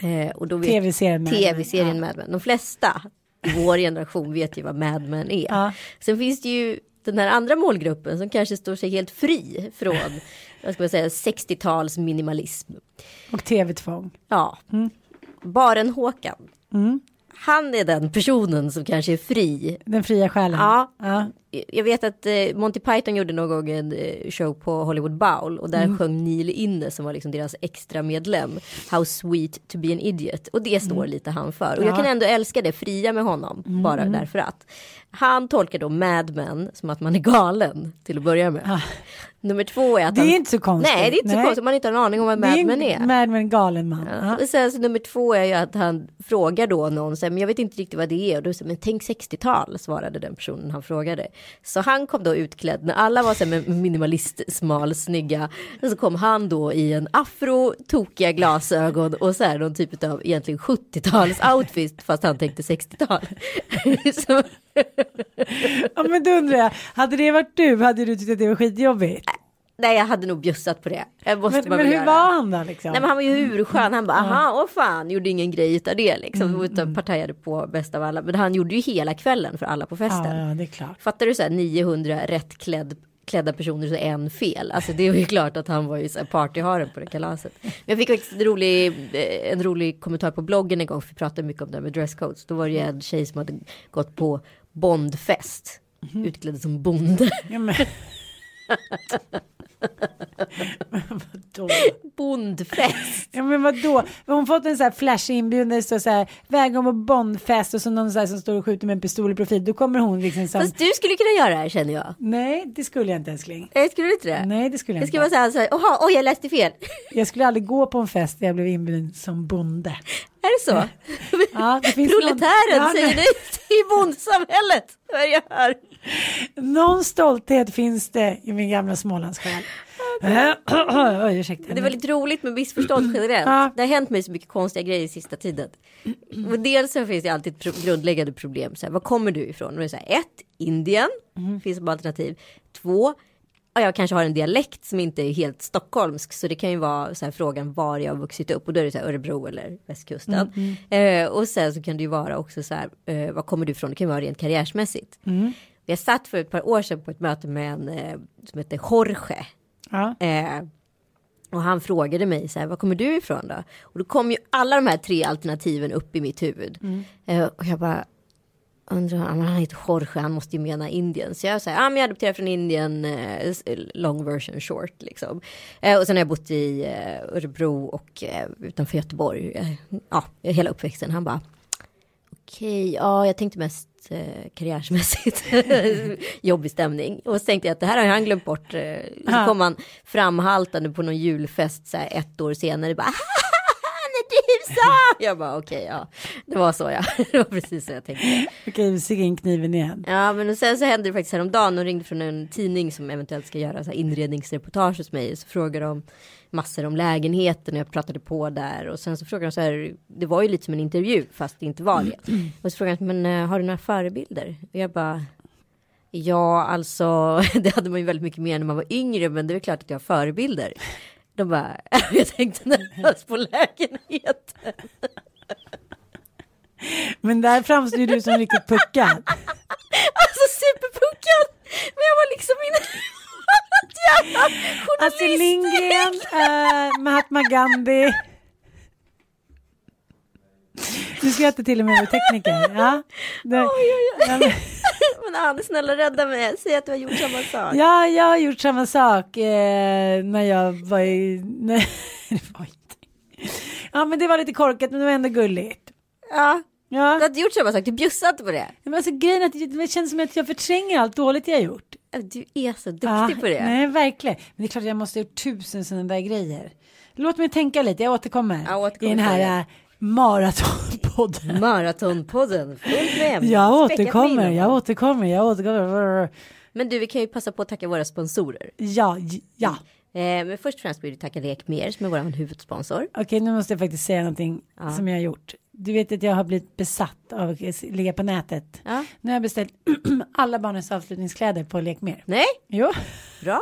Eh, 0.00 0.30
och 0.30 0.48
då 0.48 0.62
TV-serien 0.62 1.22
Mad 1.22 1.32
TV-serien. 1.32 2.00
Mad 2.00 2.16
Men. 2.16 2.30
De 2.32 2.40
flesta 2.40 3.02
i 3.46 3.64
vår 3.64 3.78
generation 3.78 4.32
vet 4.32 4.58
ju 4.58 4.62
vad 4.62 4.76
Mad 4.76 5.02
Men 5.02 5.30
är. 5.30 5.46
Ja. 5.48 5.72
Sen 6.00 6.18
finns 6.18 6.42
det 6.42 6.48
ju 6.48 6.78
den 7.04 7.18
här 7.18 7.28
andra 7.28 7.56
målgruppen 7.56 8.18
som 8.18 8.30
kanske 8.30 8.56
står 8.56 8.76
sig 8.76 8.90
helt 8.90 9.10
fri 9.10 9.70
från 9.74 9.96
vad 10.64 10.74
ska 10.74 10.82
man 10.82 10.88
säga, 10.88 11.08
60-tals 11.08 11.98
minimalism. 11.98 12.72
Och 13.32 13.44
tv-tvång. 13.44 14.10
Ja, 14.28 14.58
Baren 15.42 15.90
Håkan. 15.90 16.48
Han 17.34 17.74
är 17.74 17.84
den 17.84 18.12
personen 18.12 18.72
som 18.72 18.84
kanske 18.84 19.12
är 19.12 19.16
fri. 19.16 19.76
Den 19.84 20.04
fria 20.04 20.28
själen. 20.28 20.60
Ja. 20.60 20.94
ja. 20.98 21.26
Jag 21.50 21.84
vet 21.84 22.04
att 22.04 22.26
eh, 22.26 22.32
Monty 22.54 22.80
Python 22.80 23.16
gjorde 23.16 23.32
någon 23.32 23.48
gång 23.48 23.70
en 23.70 23.92
eh, 23.92 24.30
show 24.30 24.54
på 24.54 24.84
Hollywood 24.84 25.16
Bowl 25.16 25.58
och 25.58 25.70
där 25.70 25.96
sjöng 25.98 26.24
Neil 26.24 26.50
Inne 26.50 26.90
som 26.90 27.04
var 27.04 27.12
liksom 27.12 27.30
deras 27.30 27.54
extra 27.60 28.02
medlem 28.02 28.50
How 28.90 29.04
sweet 29.04 29.68
to 29.68 29.78
be 29.78 29.92
an 29.92 30.00
idiot 30.00 30.48
och 30.48 30.62
det 30.62 30.82
står 30.82 31.06
lite 31.06 31.30
han 31.30 31.52
för 31.52 31.78
och 31.78 31.84
jag 31.84 31.96
kan 31.96 32.06
ändå 32.06 32.26
älska 32.26 32.62
det 32.62 32.72
fria 32.72 33.12
med 33.12 33.24
honom 33.24 33.62
bara 33.66 34.04
därför 34.04 34.38
att 34.38 34.66
han 35.10 35.48
tolkar 35.48 35.78
då 35.78 35.88
Mad 35.88 36.36
Men 36.36 36.70
som 36.74 36.90
att 36.90 37.00
man 37.00 37.14
är 37.14 37.18
galen 37.18 37.92
till 38.04 38.18
att 38.18 38.24
börja 38.24 38.50
med. 38.50 38.80
Nummer 39.42 39.64
två 39.64 39.98
är 39.98 40.06
att 40.06 40.14
Det 40.14 40.20
är 40.20 40.24
han, 40.24 40.34
inte 40.34 40.50
så 40.50 40.58
konstigt. 40.58 40.94
Nej 40.96 41.10
det 41.10 41.16
är 41.16 41.22
inte 41.22 41.34
Nej. 41.34 41.44
så 41.44 41.48
konstigt 41.48 41.64
man 41.64 41.74
inte 41.74 41.88
har 41.88 41.92
en 41.92 42.00
aning 42.00 42.20
om 42.20 42.26
vad 42.26 42.44
är 42.44 42.56
Mad 42.56 42.66
Men 42.66 42.82
är. 42.82 42.98
Mad 42.98 43.28
Men 43.28 43.48
galen 43.48 43.88
man. 43.88 44.08
Ja. 44.10 44.26
Ja. 44.26 44.36
Och 44.36 44.48
sen 44.48 44.72
så 44.72 44.78
nummer 44.78 44.98
två 44.98 45.34
är 45.34 45.44
ju 45.44 45.52
att 45.52 45.74
han 45.74 46.08
frågar 46.24 46.66
då 46.66 46.88
någon, 46.88 47.16
så 47.16 47.26
här, 47.26 47.30
men 47.30 47.38
jag 47.38 47.46
vet 47.46 47.58
inte 47.58 47.76
riktigt 47.76 47.98
vad 47.98 48.08
det 48.08 48.32
är. 48.32 48.36
Och 48.36 48.42
då 48.42 48.52
säger 48.52 48.66
men 48.66 48.76
tänk 48.76 49.02
60-tal, 49.02 49.78
svarade 49.78 50.18
den 50.18 50.34
personen 50.34 50.70
han 50.70 50.82
frågade. 50.82 51.26
Så 51.62 51.80
han 51.80 52.06
kom 52.06 52.22
då 52.22 52.36
utklädd, 52.36 52.84
när 52.84 52.94
alla 52.94 53.22
var 53.22 53.34
så 53.34 53.44
här 53.44 53.50
med 53.50 53.68
minimalist, 53.68 54.40
smal, 54.48 54.94
snygga. 54.94 55.48
Och 55.82 55.88
så 55.88 55.96
kom 55.96 56.14
han 56.14 56.48
då 56.48 56.72
i 56.72 56.92
en 56.92 57.08
afro, 57.10 57.74
tokiga 57.88 58.32
glasögon 58.32 59.14
och 59.14 59.36
så 59.36 59.44
här 59.44 59.58
någon 59.58 59.74
typ 59.74 60.04
av 60.04 60.20
egentligen 60.24 60.58
70-tals 60.58 61.40
outfit, 61.54 62.02
fast 62.02 62.22
han 62.22 62.38
tänkte 62.38 62.62
60-tal. 62.62 63.26
ja 65.94 66.02
men 66.02 66.22
då 66.22 66.30
undrar 66.30 66.58
jag, 66.58 66.70
hade 66.94 67.16
det 67.16 67.30
varit 67.30 67.56
du 67.56 67.76
hade 67.76 68.04
du 68.04 68.16
tyckt 68.16 68.32
att 68.32 68.38
det 68.38 68.48
var 68.48 68.56
skitjobbigt? 68.56 69.30
Nej, 69.80 69.96
jag 69.96 70.04
hade 70.06 70.26
nog 70.26 70.40
bjussat 70.40 70.82
på 70.82 70.88
det. 70.88 71.04
Men, 71.24 71.40
men 71.40 71.78
hur 71.78 71.92
göra. 71.92 72.04
var 72.04 72.32
han 72.32 72.50
då 72.50 72.62
liksom? 72.62 72.92
Nej 72.92 73.00
men 73.00 73.08
han 73.08 73.16
var 73.16 73.22
ju 73.22 73.46
hurskön, 73.46 73.92
han 73.92 74.06
bara 74.06 74.18
aha, 74.18 74.62
åh 74.62 74.68
fan, 74.68 75.10
gjorde 75.10 75.30
ingen 75.30 75.50
grej 75.50 75.76
utav 75.76 75.96
det 75.96 76.18
liksom, 76.18 76.62
utan 76.64 76.94
partajade 76.94 77.34
på 77.34 77.66
bäst 77.72 77.94
av 77.94 78.02
alla. 78.02 78.22
Men 78.22 78.34
han 78.34 78.54
gjorde 78.54 78.74
ju 78.74 78.80
hela 78.80 79.14
kvällen 79.14 79.58
för 79.58 79.66
alla 79.66 79.86
på 79.86 79.96
festen. 79.96 80.36
ja, 80.36 80.48
ja, 80.48 80.54
det 80.54 80.62
är 80.62 80.66
klart. 80.66 81.02
Fattar 81.02 81.26
du 81.26 81.34
så 81.34 81.42
här 81.42 81.50
900 81.50 82.20
rätt 82.26 82.58
klädd, 82.58 82.96
klädda 83.24 83.52
personer 83.52 83.88
så 83.88 83.94
en 83.94 84.30
fel. 84.30 84.72
Alltså 84.72 84.92
det 84.92 85.10
var 85.10 85.16
ju 85.16 85.24
klart 85.34 85.56
att 85.56 85.68
han 85.68 85.86
var 85.86 85.96
ju 85.96 86.08
så 86.08 86.24
partyharen 86.30 86.88
på 86.94 87.00
det 87.00 87.06
kalaset. 87.06 87.52
Men 87.62 87.72
jag 87.86 87.98
fick 87.98 88.08
faktiskt 88.08 88.32
en 88.32 88.44
rolig, 88.44 88.86
eh, 89.12 89.52
en 89.52 89.62
rolig 89.62 90.00
kommentar 90.00 90.30
på 90.30 90.42
bloggen 90.42 90.80
en 90.80 90.86
gång, 90.86 91.00
för 91.00 91.08
vi 91.08 91.14
pratade 91.14 91.42
mycket 91.42 91.62
om 91.62 91.70
det 91.70 91.76
här 91.76 91.82
med 91.82 91.92
dresscodes. 91.92 92.44
Då 92.46 92.54
var 92.54 92.66
det 92.66 92.72
ju 92.72 92.78
en 92.78 93.00
tjej 93.00 93.26
som 93.26 93.38
hade 93.38 93.52
gått 93.90 94.16
på 94.16 94.40
Bondfest, 94.72 95.80
utklädd 96.14 96.60
som 96.60 96.82
bonde. 96.82 97.30
Ja, 97.48 97.58
vadå? 101.10 101.68
Bondfest! 102.16 103.28
Ja 103.32 103.42
men 103.42 103.62
vadå? 103.62 104.02
Hon 104.26 104.46
fått 104.46 104.66
en 104.66 104.76
så 104.76 104.82
här 104.84 104.90
flashig 104.90 105.34
inbjudan 105.36 105.68
där 105.68 105.76
det 105.76 105.82
står 105.82 105.98
så 105.98 106.10
här 106.10 106.30
vägom 106.48 106.84
på 106.84 106.92
Bondfest 106.92 107.74
och 107.74 107.82
så 107.82 107.90
någon 107.90 108.12
så 108.12 108.18
här 108.18 108.26
som 108.26 108.38
står 108.38 108.54
och 108.54 108.64
skjuter 108.64 108.86
med 108.86 108.94
en 108.94 109.00
pistol 109.00 109.32
i 109.32 109.34
profil. 109.34 109.64
Då 109.64 109.72
kommer 109.72 109.98
hon 109.98 110.20
liksom 110.20 110.48
som... 110.48 110.60
Fast 110.60 110.78
du 110.78 110.90
skulle 110.94 111.14
kunna 111.16 111.30
göra 111.38 111.48
det 111.50 111.56
här 111.60 111.68
känner 111.68 111.94
jag. 111.94 112.14
Nej 112.18 112.64
det 112.66 112.84
skulle 112.84 113.10
jag 113.12 113.20
inte 113.20 113.30
älskling. 113.32 113.70
Nej, 113.74 113.88
skulle 113.88 114.06
du 114.06 114.12
inte 114.14 114.28
det? 114.28 114.46
Nej 114.46 114.70
det 114.70 114.78
skulle 114.78 114.98
jag 114.98 115.02
Det 115.02 115.04
inte. 115.06 115.28
ska 115.30 115.36
vara 115.38 115.50
så 115.50 115.58
här, 115.60 115.68
så 115.70 115.78
här 115.78 115.98
oj 116.06 116.12
jag 116.12 116.24
läste 116.24 116.48
fel. 116.48 116.72
Jag 117.10 117.26
skulle 117.26 117.46
aldrig 117.46 117.66
gå 117.66 117.86
på 117.86 117.98
en 117.98 118.08
fest 118.08 118.38
där 118.40 118.46
jag 118.46 118.54
blev 118.56 118.66
inbjuden 118.68 119.12
som 119.14 119.46
bonde. 119.46 119.96
Är 120.42 120.58
det 120.58 120.72
så? 120.72 120.88
Ja, 121.52 121.80
det 121.82 121.88
finns 121.92 122.12
Proletären 122.12 122.82
någon, 122.82 122.90
säger 122.92 123.16
nej. 123.16 123.26
till 123.68 123.84
bondsamhället. 123.96 124.84
Vad 125.12 125.20
är 125.20 125.26
jag 125.26 125.42
hör? 125.50 125.74
Någon 126.56 127.04
stolthet 127.04 127.74
finns 127.74 128.08
det 128.10 128.40
i 128.44 128.52
min 128.52 128.70
gamla 128.70 128.96
Smålandssjäl. 128.96 129.62
Oj, 131.24 131.38
ursäkta. 131.38 131.74
Det 131.74 131.80
var 131.80 131.90
lite 131.90 132.08
roligt 132.08 132.42
med 132.42 132.52
missförstånd 132.52 133.06
generellt. 133.16 133.46
Ja. 133.46 133.70
Det 133.76 133.82
har 133.82 133.88
hänt 133.88 134.10
mig 134.10 134.22
så 134.22 134.32
mycket 134.32 134.48
konstiga 134.48 134.82
grejer 134.82 135.04
i 135.04 135.08
sista 135.08 135.36
tiden. 135.36 135.68
Och 136.50 136.58
dels 136.60 136.92
så 136.92 137.06
finns 137.06 137.22
det 137.22 137.28
alltid 137.28 137.58
pro- 137.58 137.72
grundläggande 137.84 138.32
problem. 138.32 138.76
Så 138.76 138.86
här, 138.86 138.92
var 138.92 139.00
kommer 139.00 139.30
du 139.30 139.40
ifrån? 139.40 139.68
Och 139.74 139.78
det 139.78 139.84
är 139.84 139.88
så 139.88 139.96
här, 139.96 140.18
ett, 140.18 140.26
Indien. 140.58 141.08
Finns 141.64 141.76
som 141.78 141.88
alternativ. 141.88 142.38
Två, 142.82 143.14
jag 143.74 143.94
kanske 143.94 144.14
har 144.16 144.24
en 144.24 144.34
dialekt 144.34 144.84
som 144.84 145.00
inte 145.00 145.22
är 145.22 145.32
helt 145.32 145.62
stockholmsk. 145.62 146.32
Så 146.32 146.48
det 146.48 146.54
kan 146.54 146.70
ju 146.70 146.76
vara 146.76 147.14
så 147.14 147.24
här, 147.24 147.32
frågan 147.32 147.72
var 147.72 147.98
jag 147.98 148.12
har 148.12 148.20
vuxit 148.20 148.50
upp. 148.50 148.66
Och 148.66 148.72
då 148.72 148.80
är 148.80 148.84
det 148.84 148.90
så 148.90 148.98
här, 148.98 149.04
Örebro 149.04 149.46
eller 149.46 149.78
västkusten. 149.86 150.52
Eh, 150.90 151.28
och 151.28 151.48
sen 151.48 151.74
så 151.74 151.82
kan 151.82 151.96
det 151.96 152.02
ju 152.02 152.08
vara 152.08 152.38
också 152.38 152.62
så 152.62 152.74
här, 152.74 152.90
eh, 153.06 153.32
var 153.32 153.42
kommer 153.42 153.66
du 153.66 153.72
ifrån? 153.72 153.90
Det 153.90 153.96
kan 153.96 154.04
ju 154.04 154.08
vara 154.08 154.20
rent 154.20 154.38
karriärsmässigt. 154.38 155.18
Jag 155.86 155.98
satt 155.98 156.28
för 156.28 156.38
ett 156.38 156.50
par 156.50 156.68
år 156.68 156.82
sedan 156.82 157.02
på 157.04 157.10
ett 157.10 157.20
möte 157.20 157.48
med 157.48 157.72
en 157.72 157.88
eh, 157.88 158.18
som 158.44 158.58
heter 158.58 158.80
Jorge. 158.90 159.46
Ja. 159.90 160.14
Eh, 160.20 160.62
och 161.52 161.62
han 161.62 161.80
frågade 161.80 162.26
mig 162.26 162.48
så 162.48 162.58
här, 162.58 162.66
var 162.66 162.76
kommer 162.76 162.94
du 162.94 163.16
ifrån 163.16 163.48
då? 163.48 163.54
Och 163.82 163.98
då 163.98 164.04
kom 164.04 164.30
ju 164.30 164.36
alla 164.50 164.76
de 164.76 164.86
här 164.86 164.96
tre 164.96 165.24
alternativen 165.24 165.92
upp 165.92 166.16
i 166.16 166.20
mitt 166.20 166.42
huvud. 166.42 166.78
Eh, 167.26 167.44
och 167.44 167.64
jag 167.64 167.78
bara, 167.78 168.04
undrar, 168.90 169.18
han 169.18 169.56
heter 169.56 169.76
Jorge, 169.88 170.20
han 170.20 170.32
måste 170.32 170.56
ju 170.56 170.62
mena 170.62 170.88
Indien. 170.88 171.34
Så 171.34 171.46
jag 171.46 171.62
säger, 171.62 171.78
ja 171.78 171.90
men 171.90 171.96
jag 171.96 172.04
adopterade 172.04 172.34
från 172.34 172.48
Indien, 172.48 173.04
eh, 173.04 173.54
long 173.94 174.24
version 174.24 174.60
short 174.60 174.94
liksom. 174.98 175.40
Eh, 175.80 175.98
och 175.98 176.06
sen 176.06 176.16
har 176.16 176.20
jag 176.20 176.28
bott 176.28 176.50
i 176.50 176.84
eh, 176.84 177.36
Örebro 177.36 177.84
och 177.84 178.24
utanför 178.60 178.96
Göteborg, 178.96 179.76
ja, 180.10 180.24
hela 180.42 180.70
uppväxten. 180.70 181.10
Han 181.10 181.24
bara, 181.24 181.40
okej, 182.42 182.94
ja 182.94 183.26
jag 183.26 183.36
tänkte 183.36 183.58
mest 183.58 183.86
karriärsmässigt 184.54 185.44
jobbig 186.40 186.70
stämning. 186.70 187.20
Och 187.24 187.40
så 187.40 187.44
tänkte 187.44 187.68
jag 187.68 187.72
att 187.72 187.80
det 187.80 187.86
här 187.86 187.98
har 187.98 188.06
han 188.06 188.24
glömt 188.24 188.44
bort. 188.44 188.72
Så 189.24 189.44
kom 189.46 189.60
han 189.60 189.76
framhaltande 190.04 190.90
på 190.90 191.02
någon 191.02 191.16
julfest 191.16 191.86
så 191.86 191.96
här, 191.96 192.08
ett 192.10 192.40
år 192.40 192.54
senare. 192.54 192.94
Bara, 192.94 193.02
han 193.02 193.49
så! 194.74 195.24
Jag 195.24 195.38
bara 195.38 195.56
okej, 195.58 195.84
ja. 195.88 196.08
Det 196.46 196.58
var 196.58 196.72
så 196.72 196.90
ja. 196.90 197.02
Det 197.32 197.38
var 197.38 197.44
precis 197.44 197.86
så 197.86 197.92
jag 197.92 198.04
tänkte. 198.04 198.46
Okej, 198.66 198.90
vi 198.90 199.00
sticker 199.00 199.22
in 199.22 199.36
kniven 199.36 199.74
igen. 199.74 200.04
Ja, 200.06 200.32
men 200.32 200.50
och 200.50 200.58
sen 200.58 200.78
så 200.78 200.84
hände 200.84 201.08
det 201.08 201.12
faktiskt 201.12 201.32
häromdagen. 201.32 201.76
De 201.76 201.84
ringde 201.84 202.04
från 202.04 202.22
en 202.22 202.48
tidning 202.48 202.92
som 202.92 203.10
eventuellt 203.10 203.46
ska 203.46 203.58
göra 203.58 203.84
så 203.84 203.90
här 203.90 203.96
inredningsreportage 203.96 204.98
hos 204.98 205.12
mig. 205.12 205.36
Så 205.36 205.46
frågade 205.46 205.86
de 205.86 206.02
massor 206.50 206.86
om 206.86 206.96
lägenheten 206.96 207.74
och 207.74 207.80
jag 207.80 207.92
pratade 207.92 208.20
på 208.20 208.50
där. 208.50 208.86
Och 208.88 209.00
sen 209.00 209.16
så 209.16 209.24
frågade 209.24 209.46
de 209.46 209.52
så 209.52 209.60
här, 209.60 209.94
det 210.06 210.26
var 210.26 210.42
ju 210.42 210.48
lite 210.48 210.64
som 210.64 210.74
en 210.74 210.80
intervju 210.80 211.26
fast 211.32 211.60
det 211.60 211.66
inte 211.66 211.82
var 211.82 212.02
det. 212.02 212.16
Och 212.62 212.72
så 212.72 212.76
frågade 212.76 212.96
de, 212.96 213.04
men 213.04 213.26
eh, 213.26 213.46
har 213.46 213.58
du 213.58 213.64
några 213.64 213.78
förebilder? 213.78 214.56
Och 214.72 214.78
jag 214.78 214.90
bara, 214.90 215.24
ja 216.10 216.64
alltså, 216.64 217.40
det 217.54 217.74
hade 217.74 217.90
man 217.90 218.00
ju 218.00 218.06
väldigt 218.06 218.22
mycket 218.22 218.42
mer 218.42 218.58
när 218.58 218.66
man 218.66 218.76
var 218.76 218.84
yngre, 218.90 219.28
men 219.28 219.46
det 219.46 219.54
är 219.54 219.58
klart 219.58 219.82
att 219.82 219.90
jag 219.90 219.94
har 219.94 220.00
förebilder. 220.00 220.72
De 221.40 221.48
bara, 221.48 221.76
jag 222.12 222.26
tänkte 222.26 222.68
närmast 222.68 223.26
på 223.26 223.36
lägenheten. 223.36 224.72
Men 227.20 227.40
där 227.40 227.62
framstår 227.62 228.06
du 228.06 228.20
som 228.22 228.38
riktigt 228.38 228.66
puckad. 228.66 229.22
Alltså 230.22 230.44
superpuckad. 230.60 231.46
Men 231.94 232.04
jag 232.10 232.16
var 232.20 232.28
liksom 232.36 232.56
inne 232.66 232.80
Alltså. 235.04 235.24
Lindgren, 235.24 236.14
eh, 236.32 236.98
Mahatma 236.98 237.42
Gandhi. 237.42 238.12
Du 241.20 241.30
skrattar 241.30 241.62
till 241.62 241.80
och 241.80 241.86
med 241.86 241.94
med 241.94 242.10
tekniker. 242.10 242.74
Ja, 242.74 243.02
det, 243.44 243.56
ja, 243.56 243.68
men- 244.28 244.40
Men 245.32 245.40
Ann, 245.40 245.60
snälla 245.64 245.96
rädda 245.96 246.26
mig. 246.26 246.54
Säg 246.58 246.74
att 246.74 246.86
du 246.86 246.92
har 246.92 246.96
gjort 246.98 247.18
samma 247.18 247.42
sak. 247.42 247.74
ja, 247.74 248.06
jag 248.06 248.24
har 248.24 248.36
gjort 248.36 248.60
samma 248.60 248.86
sak 248.86 249.36
eh, 249.36 250.24
när 250.24 250.42
jag 250.42 250.72
var 250.72 251.00
i... 251.00 251.42
Nej, 251.44 251.86
det 252.28 252.40
var 252.58 252.64
inte. 252.66 253.06
Ja, 253.92 254.04
men 254.04 254.18
det 254.18 254.26
var 254.26 254.38
lite 254.38 254.52
korkat, 254.52 254.90
men 254.90 255.00
det 255.00 255.06
var 255.06 255.12
ändå 255.12 255.28
gulligt. 255.28 255.90
Ja. 256.30 256.62
Ja, 256.92 257.14
Du 257.14 257.20
har 257.20 257.26
inte 257.28 257.40
gjort 257.40 257.52
samma 257.52 257.72
sak, 257.72 257.84
du 257.84 257.92
bjussade 257.92 258.30
inte 258.30 258.44
på 258.44 258.50
det. 258.50 258.66
men 258.84 258.94
alltså 258.94 259.10
grejen 259.10 259.42
är 259.42 259.46
att 259.46 259.52
det 259.78 259.90
känns 259.90 260.10
som 260.10 260.20
att 260.20 260.36
jag 260.36 260.46
förtränger 260.46 260.98
allt 261.00 261.16
dåligt 261.16 261.48
jag 261.48 261.56
har 261.56 261.62
gjort. 261.62 261.96
Du 262.22 262.44
är 262.54 262.72
så 262.80 262.90
duktig 262.90 263.08
Ja, 263.08 263.30
på 263.40 263.46
det. 263.46 263.64
Nej, 263.64 263.86
verkligen. 263.86 264.36
Men 264.56 264.66
det 264.66 264.66
är 264.66 264.68
klart 264.68 264.82
att 264.82 264.88
jag 264.88 264.96
måste 264.96 265.18
ha 265.18 265.24
gjort 265.24 265.34
tusen 265.42 265.84
sådana 265.84 266.04
där 266.14 266.20
grejer. 266.20 266.72
Låt 267.14 267.36
mig 267.38 267.48
tänka 267.48 267.82
lite, 267.82 268.02
jag 268.02 268.12
återkommer. 268.12 268.60
Ja, 268.68 268.76
återkom 268.76 269.08
I 269.08 269.10
den 269.10 269.18
här 269.24 269.64
maratonpodden. 270.00 271.60
Maratonpodden, 271.60 272.78
fullt 272.78 273.18
med. 273.18 273.44
Jag 273.44 273.72
återkommer, 273.72 274.50
jag 274.50 274.72
återkommer, 274.72 275.26
jag 275.26 275.46
återkommer. 275.46 276.28
Men 276.72 276.88
du, 276.88 276.98
vi 276.98 277.06
kan 277.06 277.20
ju 277.20 277.26
passa 277.26 277.52
på 277.52 277.62
att 277.62 277.68
tacka 277.68 277.88
våra 277.88 278.04
sponsorer. 278.04 278.70
Ja, 278.76 279.16
ja. 279.56 279.76
Eh, 280.12 280.44
men 280.46 280.58
först 280.58 280.74
och 280.74 280.80
främst 280.80 281.04
vill 281.04 281.10
vi 281.10 281.16
tacka 281.16 281.40
Lekmer 281.40 281.90
som 281.90 282.06
är 282.06 282.10
vår 282.10 282.30
huvudsponsor. 282.30 283.08
Okej, 283.14 283.40
nu 283.40 283.52
måste 283.52 283.72
jag 283.72 283.78
faktiskt 283.80 284.04
säga 284.04 284.20
någonting 284.20 284.60
som 284.96 285.08
jag 285.08 285.16
har 285.16 285.22
gjort. 285.22 285.54
Du 285.72 285.92
vet 285.92 286.12
att 286.12 286.22
jag 286.22 286.34
har 286.34 286.44
blivit 286.44 286.76
besatt 286.76 287.32
av 287.32 287.50
att 287.50 287.82
ligga 287.82 288.12
på 288.12 288.22
nätet. 288.22 288.80
Ja. 288.84 289.04
Nu 289.20 289.30
har 289.30 289.34
jag 289.34 289.42
beställt 289.42 289.72
alla 290.34 290.58
barnens 290.58 290.92
avslutningskläder 290.92 291.64
på 291.64 291.80
Lekmer. 291.80 292.22
Nej, 292.26 292.44
Jo, 292.68 292.92
bra. 293.42 293.60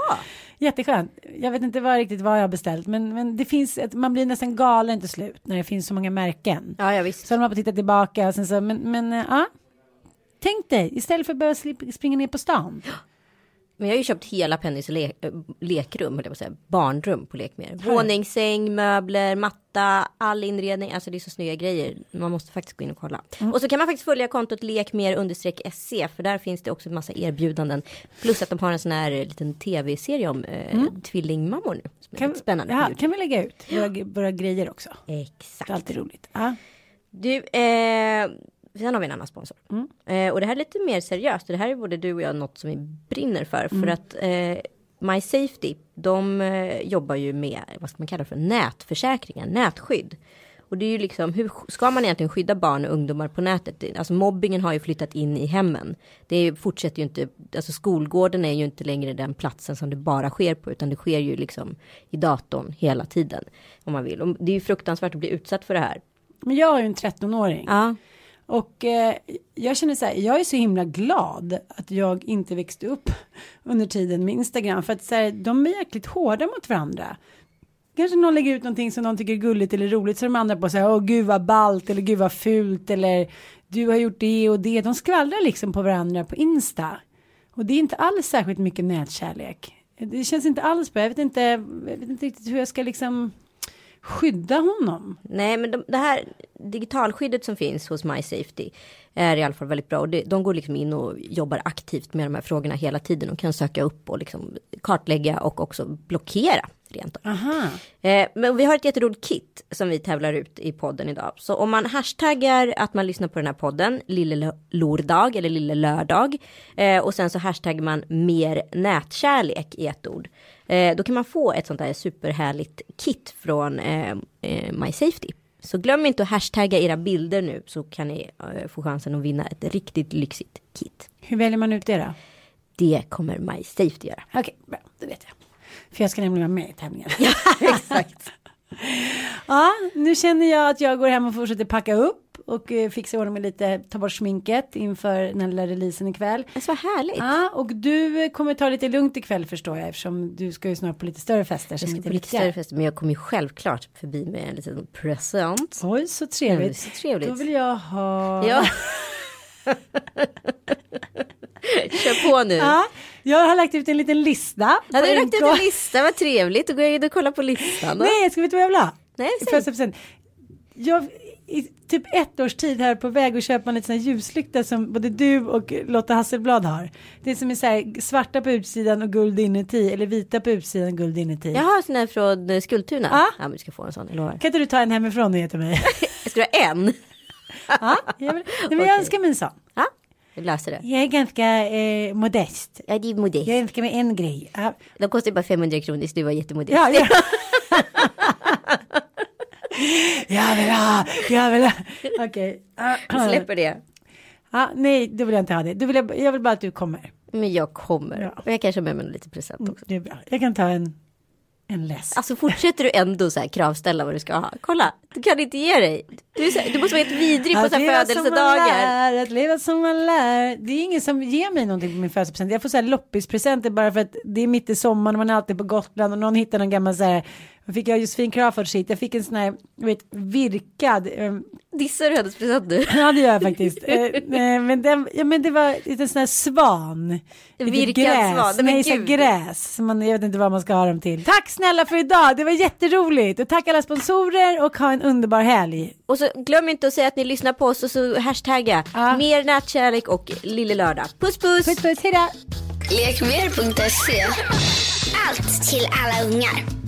Jätteskönt. 0.59 1.19
Jag 1.39 1.51
vet 1.51 1.63
inte 1.63 1.81
vad, 1.81 1.97
riktigt 1.97 2.21
vad 2.21 2.37
jag 2.37 2.43
har 2.43 2.49
beställt, 2.49 2.87
men, 2.87 3.15
men 3.15 3.37
det 3.37 3.45
finns 3.45 3.79
ett, 3.79 3.95
man 3.95 4.13
blir 4.13 4.27
nästan 4.27 4.57
galen 4.57 5.01
till 5.01 5.09
slut 5.09 5.47
när 5.47 5.57
det 5.57 5.65
finns 5.65 5.87
så 5.87 5.95
många 5.95 6.11
märken. 6.11 6.75
Ja, 6.79 6.95
ja 6.95 7.03
visst. 7.03 7.27
Så 7.27 7.35
håller 7.35 7.41
man 7.41 7.51
på 7.51 7.53
att 7.53 7.57
titta 7.57 7.73
tillbaka 7.73 8.29
och 8.29 8.35
sen 8.35 8.47
så, 8.47 8.61
men, 8.61 8.77
men 8.77 9.13
äh, 9.13 9.25
ja. 9.29 9.47
Tänk 10.41 10.69
dig, 10.69 10.99
istället 10.99 11.27
för 11.27 11.33
att 11.33 11.39
behöva 11.39 11.55
springa 11.93 12.19
ner 12.19 12.27
på 12.27 12.39
stan. 12.39 12.83
Men 13.81 13.89
jag 13.89 13.95
har 13.95 13.99
ju 13.99 14.05
köpt 14.05 14.25
hela 14.25 14.57
Pennys 14.57 14.89
le 14.89 15.13
äh, 15.21 15.31
lekrum, 15.61 16.15
höll 16.15 16.25
jag 16.25 16.25
på 16.25 16.33
att 16.33 16.39
säga, 16.39 16.53
barnrum 16.67 17.27
på 17.27 17.37
Lekmer. 17.37 17.75
Våningssäng, 17.85 18.75
möbler, 18.75 19.37
matta, 19.37 20.09
all 20.19 20.45
inredning. 20.45 20.93
Alltså 20.93 21.11
det 21.11 21.17
är 21.17 21.21
så 21.21 21.31
snygga 21.31 21.55
grejer. 21.55 21.97
Man 22.11 22.31
måste 22.31 22.53
faktiskt 22.53 22.77
gå 22.77 22.85
in 22.85 22.91
och 22.91 22.97
kolla. 22.97 23.23
Mm. 23.41 23.53
Och 23.53 23.61
så 23.61 23.69
kan 23.69 23.79
man 23.79 23.87
faktiskt 23.87 24.05
följa 24.05 24.29
kontot 24.29 24.63
lekmer 24.63 25.17
understreck 25.17 25.61
SC. 25.73 25.93
För 26.17 26.23
där 26.23 26.39
finns 26.39 26.63
det 26.63 26.71
också 26.71 26.89
en 26.89 26.95
massa 26.95 27.13
erbjudanden. 27.17 27.83
Plus 28.23 28.43
att 28.43 28.51
de 28.51 28.59
har 28.59 28.73
en 28.73 28.79
sån 28.79 28.93
här 28.93 29.11
liten 29.11 29.55
tv-serie 29.55 30.29
om 30.29 30.45
eh, 30.45 30.83
tvillingmammor 31.05 31.75
nu. 31.75 31.91
Som 32.01 32.19
Kan, 32.19 32.35
spännande. 32.35 32.73
ja, 32.73 32.91
kan 32.99 33.11
vi 33.11 33.17
lägga 33.19 33.45
ut 33.45 33.73
våra, 33.73 33.89
våra 34.05 34.31
grejer 34.31 34.71
också? 34.71 34.89
Det 35.07 35.13
är 35.13 35.23
Exakt. 35.23 35.71
alltid 35.71 35.97
roligt. 35.97 36.29
Ja. 36.33 36.55
Du, 37.11 37.35
eh, 37.37 38.31
sen 38.75 38.95
har 38.95 39.01
vi 39.01 39.07
en 39.07 39.13
annan 39.13 39.27
sponsor. 39.27 39.57
Mm. 39.71 39.89
Eh, 40.07 40.33
och 40.33 40.41
det 40.41 40.47
här 40.47 40.53
är 40.53 40.59
lite 40.59 40.79
mer 40.87 41.01
seriöst. 41.01 41.47
Det 41.47 41.57
här 41.57 41.69
är 41.69 41.77
både 41.77 41.97
du 41.97 42.15
och 42.15 42.23
jag 42.23 42.37
något 42.37 42.59
som 42.59 42.71
vi 42.71 42.77
brinner 43.09 43.45
för. 43.45 43.69
Mm. 43.73 43.83
För 43.83 43.93
att 43.93 44.17
eh, 44.21 44.63
My 44.99 45.21
Safety, 45.21 45.75
de 45.95 46.41
eh, 46.41 46.81
jobbar 46.81 47.15
ju 47.15 47.33
med, 47.33 47.61
vad 47.81 47.91
ska 47.91 47.97
man 47.99 48.07
kalla 48.07 48.25
det 48.25 48.29
för, 48.29 48.37
nätförsäkringar, 48.37 49.47
nätskydd. 49.47 50.17
Och 50.69 50.79
det 50.79 50.87
är 50.87 50.91
ju 50.91 50.99
liksom, 50.99 51.33
hur 51.33 51.51
ska 51.69 51.91
man 51.91 52.05
egentligen 52.05 52.29
skydda 52.29 52.55
barn 52.55 52.85
och 52.85 52.93
ungdomar 52.93 53.29
på 53.29 53.41
nätet? 53.41 53.99
Alltså 53.99 54.13
mobbingen 54.13 54.61
har 54.61 54.73
ju 54.73 54.81
flyttat 54.81 55.15
in 55.15 55.37
i 55.37 55.47
hemmen. 55.47 55.97
Det 56.27 56.37
är, 56.37 56.53
fortsätter 56.53 56.99
ju 56.99 57.03
inte, 57.03 57.29
alltså 57.57 57.73
skolgården 57.73 58.45
är 58.45 58.53
ju 58.53 58.65
inte 58.65 58.85
längre 58.85 59.13
den 59.13 59.35
platsen 59.35 59.77
som 59.77 59.91
det 59.91 59.97
bara 59.97 60.31
sker 60.31 60.55
på, 60.55 60.73
utan 60.73 60.91
det 60.91 60.97
sker 60.97 61.19
ju 61.19 61.37
liksom 61.37 61.77
i 62.11 62.17
datorn 62.17 62.75
hela 62.79 63.05
tiden. 63.05 63.45
Om 63.85 63.93
man 63.93 64.05
vill. 64.05 64.23
Och 64.23 64.37
det 64.41 64.53
är 64.53 64.55
ju 64.55 64.61
fruktansvärt 64.61 65.15
att 65.15 65.21
bli 65.21 65.29
utsatt 65.29 65.65
för 65.65 65.75
det 65.75 65.81
här. 65.81 66.01
Men 66.41 66.57
jag 66.57 66.73
har 66.73 66.81
ju 66.81 66.87
en 66.87 66.95
13-åring. 66.95 67.65
Ja, 67.69 67.95
och 68.49 68.85
eh, 68.85 69.15
jag 69.55 69.77
känner 69.77 69.95
så 69.95 70.05
här, 70.05 70.15
jag 70.15 70.41
är 70.41 70.45
så 70.45 70.57
himla 70.57 70.85
glad 70.85 71.59
att 71.69 71.91
jag 71.91 72.25
inte 72.25 72.55
växte 72.55 72.87
upp 72.87 73.11
under 73.63 73.87
tiden 73.87 74.25
med 74.25 74.35
Instagram. 74.35 74.83
För 74.83 74.93
att 74.93 75.05
så 75.05 75.15
här, 75.15 75.31
de 75.31 75.67
är 75.67 75.71
jäkligt 75.71 76.07
hårda 76.07 76.47
mot 76.47 76.69
varandra. 76.69 77.17
Kanske 77.97 78.17
någon 78.17 78.35
lägger 78.35 78.55
ut 78.55 78.63
någonting 78.63 78.93
som 78.93 79.03
någon 79.05 79.17
tycker 79.17 79.33
är 79.33 79.37
gulligt 79.37 79.73
eller 79.73 79.89
roligt 79.89 80.19
så 80.19 80.27
de 80.27 80.37
andra 80.37 80.57
på 80.57 80.69
så 80.69 80.79
här, 80.79 80.91
åh 80.91 81.05
gud 81.05 81.27
vad 81.27 81.45
ballt 81.45 81.91
eller 81.91 82.03
gud 82.03 82.19
vad 82.19 82.33
fult 82.33 82.91
eller 82.91 83.31
du 83.67 83.87
har 83.87 83.97
gjort 83.97 84.21
det 84.21 84.51
och 84.51 84.61
det. 84.61 84.81
De 84.81 84.95
skvallrar 84.95 85.45
liksom 85.45 85.73
på 85.73 85.83
varandra 85.83 86.25
på 86.25 86.37
Insta. 86.37 87.01
Och 87.51 87.67
det 87.67 87.75
är 87.75 87.79
inte 87.79 87.97
alls 87.97 88.27
särskilt 88.27 88.59
mycket 88.59 88.85
nätkärlek. 88.85 89.75
Det 89.99 90.25
känns 90.25 90.47
inte 90.47 90.63
alls 90.63 90.93
bra. 90.93 91.03
Jag 91.03 91.09
vet 91.09 91.19
inte, 91.19 91.41
jag 91.41 91.99
vet 91.99 92.09
inte 92.09 92.27
riktigt 92.27 92.47
hur 92.47 92.59
jag 92.59 92.69
ska 92.69 92.83
liksom 92.83 93.31
skydda 94.03 94.57
honom. 94.57 95.19
Nej, 95.23 95.57
men 95.57 95.71
de, 95.71 95.85
det 95.89 95.97
här 95.97 96.25
digitalskyddet 96.55 97.45
som 97.45 97.57
finns 97.57 97.89
hos 97.89 98.05
My 98.05 98.23
Safety 98.23 98.71
är 99.15 99.37
i 99.37 99.43
alla 99.43 99.55
fall 99.55 99.69
väldigt 99.69 99.89
bra. 99.89 99.99
Och 99.99 100.09
det, 100.09 100.23
de 100.27 100.43
går 100.43 100.55
liksom 100.55 100.77
in 100.77 100.93
och 100.93 101.15
jobbar 101.19 101.63
aktivt 101.65 102.15
med 102.15 102.27
de 102.27 102.35
här 102.35 102.43
frågorna 102.43 102.75
hela 102.75 102.99
tiden 102.99 103.31
och 103.31 103.39
kan 103.39 103.53
söka 103.53 103.83
upp 103.83 104.11
och 104.11 104.19
liksom 104.19 104.57
kartlägga 104.83 105.41
och 105.41 105.61
också 105.61 105.85
blockera 105.85 106.69
rent 106.89 107.17
av. 107.17 107.23
Aha. 107.33 107.69
Eh, 108.01 108.29
men 108.35 108.57
vi 108.57 108.65
har 108.65 108.75
ett 108.75 108.85
jätteroligt 108.85 109.29
kit 109.29 109.67
som 109.71 109.89
vi 109.89 109.99
tävlar 109.99 110.33
ut 110.33 110.59
i 110.59 110.73
podden 110.73 111.09
idag. 111.09 111.33
Så 111.37 111.55
om 111.55 111.71
man 111.71 111.87
hashtaggar 111.87 112.75
att 112.77 112.95
man 112.95 113.07
lyssnar 113.07 113.29
på 113.29 113.39
den 113.39 113.47
här 113.47 113.55
podden, 113.55 114.01
Lille 114.07 114.53
Lordag 114.71 115.37
eller 115.37 115.49
Lille 115.49 115.75
Lördag. 115.75 116.37
Eh, 116.77 117.03
och 117.05 117.15
sen 117.15 117.31
så 117.31 117.39
hashtaggar 117.39 117.83
man 117.83 118.05
mer 118.09 118.63
nätkärlek 118.73 119.75
i 119.75 119.87
ett 119.87 120.07
ord. 120.07 120.29
Eh, 120.69 120.97
då 120.97 121.03
kan 121.03 121.15
man 121.15 121.25
få 121.25 121.53
ett 121.53 121.67
sånt 121.67 121.81
här 121.81 121.93
superhärligt 121.93 122.83
kit 122.97 123.35
från 123.39 123.79
eh, 123.79 124.17
eh, 124.41 124.73
My 124.73 124.93
Safety. 124.93 125.29
Så 125.61 125.79
glöm 125.79 126.07
inte 126.07 126.23
att 126.23 126.29
hashtagga 126.29 126.79
era 126.79 126.97
bilder 126.97 127.43
nu 127.43 127.63
så 127.67 127.83
kan 127.83 128.09
ni 128.09 128.31
eh, 128.39 128.69
få 128.69 128.83
chansen 128.83 129.15
att 129.15 129.23
vinna 129.23 129.47
ett 129.47 129.65
riktigt 129.65 130.13
lyxigt 130.13 130.59
kit. 130.73 131.11
Hur 131.21 131.37
väljer 131.37 131.59
man 131.59 131.73
ut 131.73 131.87
det 131.87 131.97
då? 131.97 132.15
Det 132.77 133.03
kommer 133.09 133.39
My 133.39 133.65
Safety 133.65 134.09
göra. 134.09 134.23
Okej, 134.35 134.57
bra, 134.67 134.79
det 134.99 135.07
vet 135.07 135.25
jag. 135.25 135.33
För 135.91 136.05
jag 136.05 136.11
ska 136.11 136.21
nämligen 136.21 136.49
vara 136.49 136.55
med 136.55 136.71
i 136.71 136.73
tävlingen. 136.73 137.11
Exakt. 137.61 138.33
ja, 139.47 139.71
nu 139.95 140.15
känner 140.15 140.51
jag 140.51 140.71
att 140.71 140.81
jag 140.81 140.99
går 140.99 141.09
hem 141.09 141.27
och 141.27 141.35
fortsätter 141.35 141.65
packa 141.65 141.95
upp 141.95 142.25
och 142.47 142.73
eh, 142.73 142.91
fixa 142.91 143.19
ordning 143.19 143.33
med 143.33 143.43
lite, 143.43 143.79
ta 143.79 143.99
bort 143.99 144.13
sminket 144.13 144.77
inför 144.77 145.23
den 145.23 145.41
här 145.41 145.49
lilla 145.49 145.67
releasen 145.67 146.09
ikväll. 146.09 146.45
Vad 146.67 146.79
härligt. 146.79 147.17
Ja, 147.17 147.51
och 147.55 147.75
du 147.75 148.25
eh, 148.25 148.31
kommer 148.31 148.55
ta 148.55 148.69
lite 148.69 148.89
lugnt 148.89 149.17
ikväll 149.17 149.47
förstår 149.47 149.79
jag 149.79 149.89
eftersom 149.89 150.37
du 150.37 150.53
ska 150.53 150.69
ju 150.69 150.77
snart 150.77 150.99
på 150.99 151.07
lite 151.07 151.21
större 151.21 151.45
fester 151.45 151.73
Jag 151.81 151.91
ska 151.91 152.03
på 152.03 152.09
lite 152.09 152.29
större 152.29 152.53
fester, 152.53 152.77
men 152.77 152.85
jag 152.85 152.95
kommer 152.95 153.13
ju 153.13 153.17
självklart 153.19 153.89
förbi 154.01 154.27
med 154.27 154.49
en 154.49 154.55
liten 154.55 154.87
present. 154.93 155.81
Oj, 155.85 156.07
så 156.07 156.25
Mm, 156.25 156.31
trevligt. 156.31 156.79
så 156.79 156.91
trevligt. 156.91 157.29
Då 157.29 157.35
vill 157.35 157.53
jag 157.53 157.77
ha... 157.77 158.47
Ja. 158.49 158.65
Kör 161.91 162.31
på 162.31 162.45
nu. 162.45 162.55
Ja, 162.55 162.85
jag 163.23 163.49
har 163.49 163.57
lagt 163.57 163.75
ut 163.75 163.89
en 163.89 163.97
liten 163.97 164.23
lista. 164.23 164.79
Ja, 164.89 165.01
du 165.03 165.09
har 165.09 165.15
lagt 165.15 165.35
ut 165.35 165.43
en 165.43 165.57
lista, 165.57 166.03
vad 166.03 166.17
trevligt. 166.17 166.67
Då 166.67 166.75
går 166.75 166.85
jag 166.85 166.95
in 166.95 167.05
och 167.05 167.13
kollar 167.13 167.31
på 167.31 167.43
listan. 167.43 167.99
Då. 167.99 168.05
Nej, 168.05 168.31
ska 168.31 168.41
vi 168.41 168.47
veta 168.47 168.57
vad 168.57 168.63
jag 168.63 168.69
vill 168.69 168.77
ha? 168.77 168.91
Nej, 169.17 169.31
säg. 169.77 169.93
Jag 170.75 171.09
i 171.49 171.63
typ 171.89 172.03
ett 172.13 172.41
års 172.41 172.55
tid 172.55 172.81
här 172.81 172.95
på 172.95 173.09
väg 173.09 173.37
att 173.37 173.45
köpa 173.45 173.71
en 173.71 173.75
liten 173.75 173.99
ljuslykta 173.99 174.65
som 174.65 174.93
både 174.93 175.09
du 175.11 175.47
och 175.47 175.73
Lotta 175.87 176.15
Hasselblad 176.15 176.65
har. 176.65 176.91
Det 177.23 177.31
är 177.31 177.35
som 177.35 177.51
är 177.51 177.55
så 177.55 177.67
här 177.67 178.01
svarta 178.01 178.41
på 178.41 178.51
utsidan 178.51 179.03
och 179.03 179.13
guld 179.13 179.41
inuti 179.41 179.93
eller 179.93 180.07
vita 180.07 180.41
på 180.41 180.51
utsidan 180.51 180.89
och 180.89 180.99
guld 180.99 181.19
inuti. 181.19 181.53
Jag 181.53 181.63
har 181.63 181.83
sån 181.83 181.97
här 181.97 182.07
från 182.07 182.51
eh, 182.51 182.61
Skultuna. 182.61 183.09
Ja. 183.11 183.27
Ja, 183.39 183.43
men 183.43 183.53
du 183.53 183.59
ska 183.59 183.73
få 183.73 183.85
en 183.85 183.93
sån, 183.93 184.07
jag 184.09 184.17
lovar. 184.17 184.31
Kan 184.31 184.49
inte 184.49 184.59
du 184.59 184.67
ta 184.67 184.79
en 184.79 184.91
hemifrån 184.91 185.33
och 185.35 185.39
ge 185.39 185.49
till 185.49 185.59
mig? 185.59 185.83
Jag 186.25 186.31
ska 186.31 186.41
ha 186.41 186.47
en. 186.47 186.93
ja, 187.81 187.97
jag, 188.19 188.35
vill, 188.35 188.45
nej, 188.61 188.69
men 188.69 188.79
jag 188.79 188.87
Okej. 188.87 188.99
önskar 188.99 189.19
mig 189.19 189.29
en 189.29 189.35
sån. 189.35 189.51
Löser 190.41 190.71
det. 190.71 190.81
Jag 190.83 191.03
är 191.03 191.07
ganska 191.07 191.69
eh, 191.69 192.15
modest. 192.15 192.81
Ja, 192.87 192.99
det 192.99 193.11
är 193.11 193.15
modest. 193.15 193.47
Jag 193.49 193.59
önskar 193.59 193.83
mig 193.83 193.93
en 193.95 194.17
grej. 194.17 194.51
Ja, 194.55 194.75
De 194.99 195.09
kostar 195.09 195.31
bara 195.33 195.43
500 195.43 195.81
kronor, 195.81 196.07
så 196.07 196.15
du 196.15 196.23
var 196.23 196.31
jättemodest. 196.31 196.73
ja, 196.73 196.91
ja. 196.91 197.07
jag 200.29 200.57
vill 200.57 200.71
ha, 200.71 201.05
jag 201.31 201.51
vill 201.51 201.63
ha. 201.63 201.73
Okej. 202.21 202.63
Vi 203.13 203.19
släpper 203.29 203.57
det. 203.57 203.77
Ja, 204.51 204.71
nej, 204.75 205.09
då 205.09 205.25
vill 205.25 205.33
jag 205.33 205.43
inte 205.43 205.55
ha 205.55 205.63
det. 205.63 205.75
Då 205.75 205.87
vill 205.87 205.97
jag, 205.97 206.19
jag 206.19 206.33
vill 206.33 206.41
bara 206.41 206.55
att 206.55 206.61
du 206.61 206.71
kommer. 206.71 207.13
Men 207.33 207.53
jag 207.53 207.73
kommer. 207.73 208.21
Ja. 208.21 208.43
Och 208.43 208.53
jag 208.53 208.61
kanske 208.61 208.81
har 208.81 208.85
med 208.85 208.97
mig 208.97 209.07
lite 209.07 209.31
present 209.31 209.69
också. 209.69 209.85
Det 209.89 209.95
är 209.97 210.01
bra. 210.01 210.19
Jag 210.29 210.41
kan 210.41 210.55
ta 210.55 210.69
en, 210.69 210.95
en 211.71 211.87
läsk. 211.87 212.17
Alltså 212.17 212.37
fortsätter 212.37 212.85
du 212.85 212.91
ändå 212.95 213.31
så 213.31 213.41
här 213.41 213.49
kravställa 213.49 214.05
vad 214.05 214.15
du 214.15 214.19
ska 214.19 214.35
ha. 214.35 214.53
Kolla, 214.61 214.95
du 215.15 215.23
kan 215.23 215.41
inte 215.41 215.59
ge 215.59 215.81
dig. 215.81 216.07
Du, 216.37 216.51
så, 216.51 216.61
du 216.73 216.79
måste 216.79 216.95
vara 216.95 217.05
helt 217.05 217.21
vidrig 217.21 217.55
på 217.55 217.69
så 217.69 217.77
här 217.77 217.87
man 217.87 218.07
födelsedagar. 218.07 219.13
lär, 219.13 219.23
att 219.23 219.31
leva 219.31 219.59
som 219.59 219.81
man 219.81 220.07
lär. 220.07 220.57
Det 220.57 220.73
är 220.73 220.85
ingen 220.85 221.01
som 221.01 221.23
ger 221.23 221.55
mig 221.55 221.67
någonting 221.67 221.91
på 221.91 221.97
min 221.97 222.11
födelsedagspresent. 222.11 222.53
Jag 222.53 222.63
får 222.63 222.69
så 222.69 222.77
här 222.77 222.85
loppispresenter 222.85 223.71
bara 223.71 223.93
för 223.93 224.01
att 224.01 224.17
det 224.25 224.41
är 224.41 224.47
mitt 224.47 224.71
i 224.71 224.75
sommaren 224.75 225.15
och 225.15 225.19
man 225.19 225.31
är 225.31 225.35
alltid 225.35 225.59
på 225.59 225.65
Gotland 225.65 226.13
och 226.13 226.19
någon 226.19 226.35
hittar 226.35 226.59
någon 226.59 226.71
gammal 226.71 226.97
så 226.97 227.05
här. 227.05 227.27
Vad 227.69 227.75
fick 227.75 227.89
jag 227.89 227.99
Josefin 227.99 228.31
Crafoord 228.31 228.69
shit. 228.69 228.91
Jag 228.91 228.99
fick 228.99 229.15
en 229.15 229.25
sån 229.25 229.35
här, 229.37 229.55
du 229.77 229.87
vet, 229.87 229.99
virkad. 230.11 231.07
eh, 231.07 231.33
Dissar 231.79 232.11
du 232.11 232.17
hennes 232.17 232.35
present 232.37 232.67
nu? 232.69 232.85
Ja 232.95 233.13
det 233.13 233.21
gör 233.21 233.33
jag 233.33 233.43
faktiskt. 233.43 233.79
Eh, 233.89 234.61
men, 234.61 234.83
den, 234.83 235.09
ja, 235.15 235.25
men 235.25 235.43
det 235.43 235.51
var 235.51 235.77
lite 235.85 236.09
sån 236.09 236.21
här 236.21 236.27
svan. 236.27 237.21
Virkad 237.59 237.95
gräs. 238.05 238.35
svan. 238.35 238.65
Nej, 238.65 238.75
Nej, 238.75 238.85
så 238.85 238.97
gräs. 238.97 239.79
Man, 239.79 240.03
jag 240.03 240.13
vet 240.13 240.23
inte 240.25 240.39
vad 240.39 240.51
man 240.53 240.61
ska 240.61 240.75
ha 240.75 240.87
dem 240.87 241.01
till. 241.01 241.25
Tack 241.25 241.49
snälla 241.51 241.87
för 241.87 241.97
idag. 241.97 242.37
Det 242.37 242.45
var 242.45 242.51
jätteroligt. 242.53 243.41
Och 243.41 243.49
tack 243.49 243.69
alla 243.69 243.83
sponsorer 243.83 244.65
och 244.65 244.79
ha 244.79 244.93
en 244.93 245.03
underbar 245.03 245.43
helg. 245.43 245.93
Och 246.07 246.19
så 246.19 246.29
glöm 246.37 246.69
inte 246.69 246.87
att 246.87 246.95
säga 246.95 247.09
att 247.09 247.17
ni 247.17 247.25
lyssnar 247.25 247.53
på 247.53 247.67
oss 247.67 247.83
och 247.83 247.91
så 247.91 248.21
hashtagga 248.21 248.85
Ja. 248.95 249.17
mer 249.17 249.45
nätkärlek 249.45 250.09
och 250.09 250.33
lille 250.43 250.75
lördag. 250.75 251.07
Puss 251.19 251.39
puss! 251.39 251.67
Puss 251.67 251.83
puss, 251.83 251.99
hejdå. 252.03 252.29
Lekmer.se 252.91 254.25
Allt 255.29 255.69
till 255.71 255.87
alla 256.05 256.31
ungar. 256.31 256.88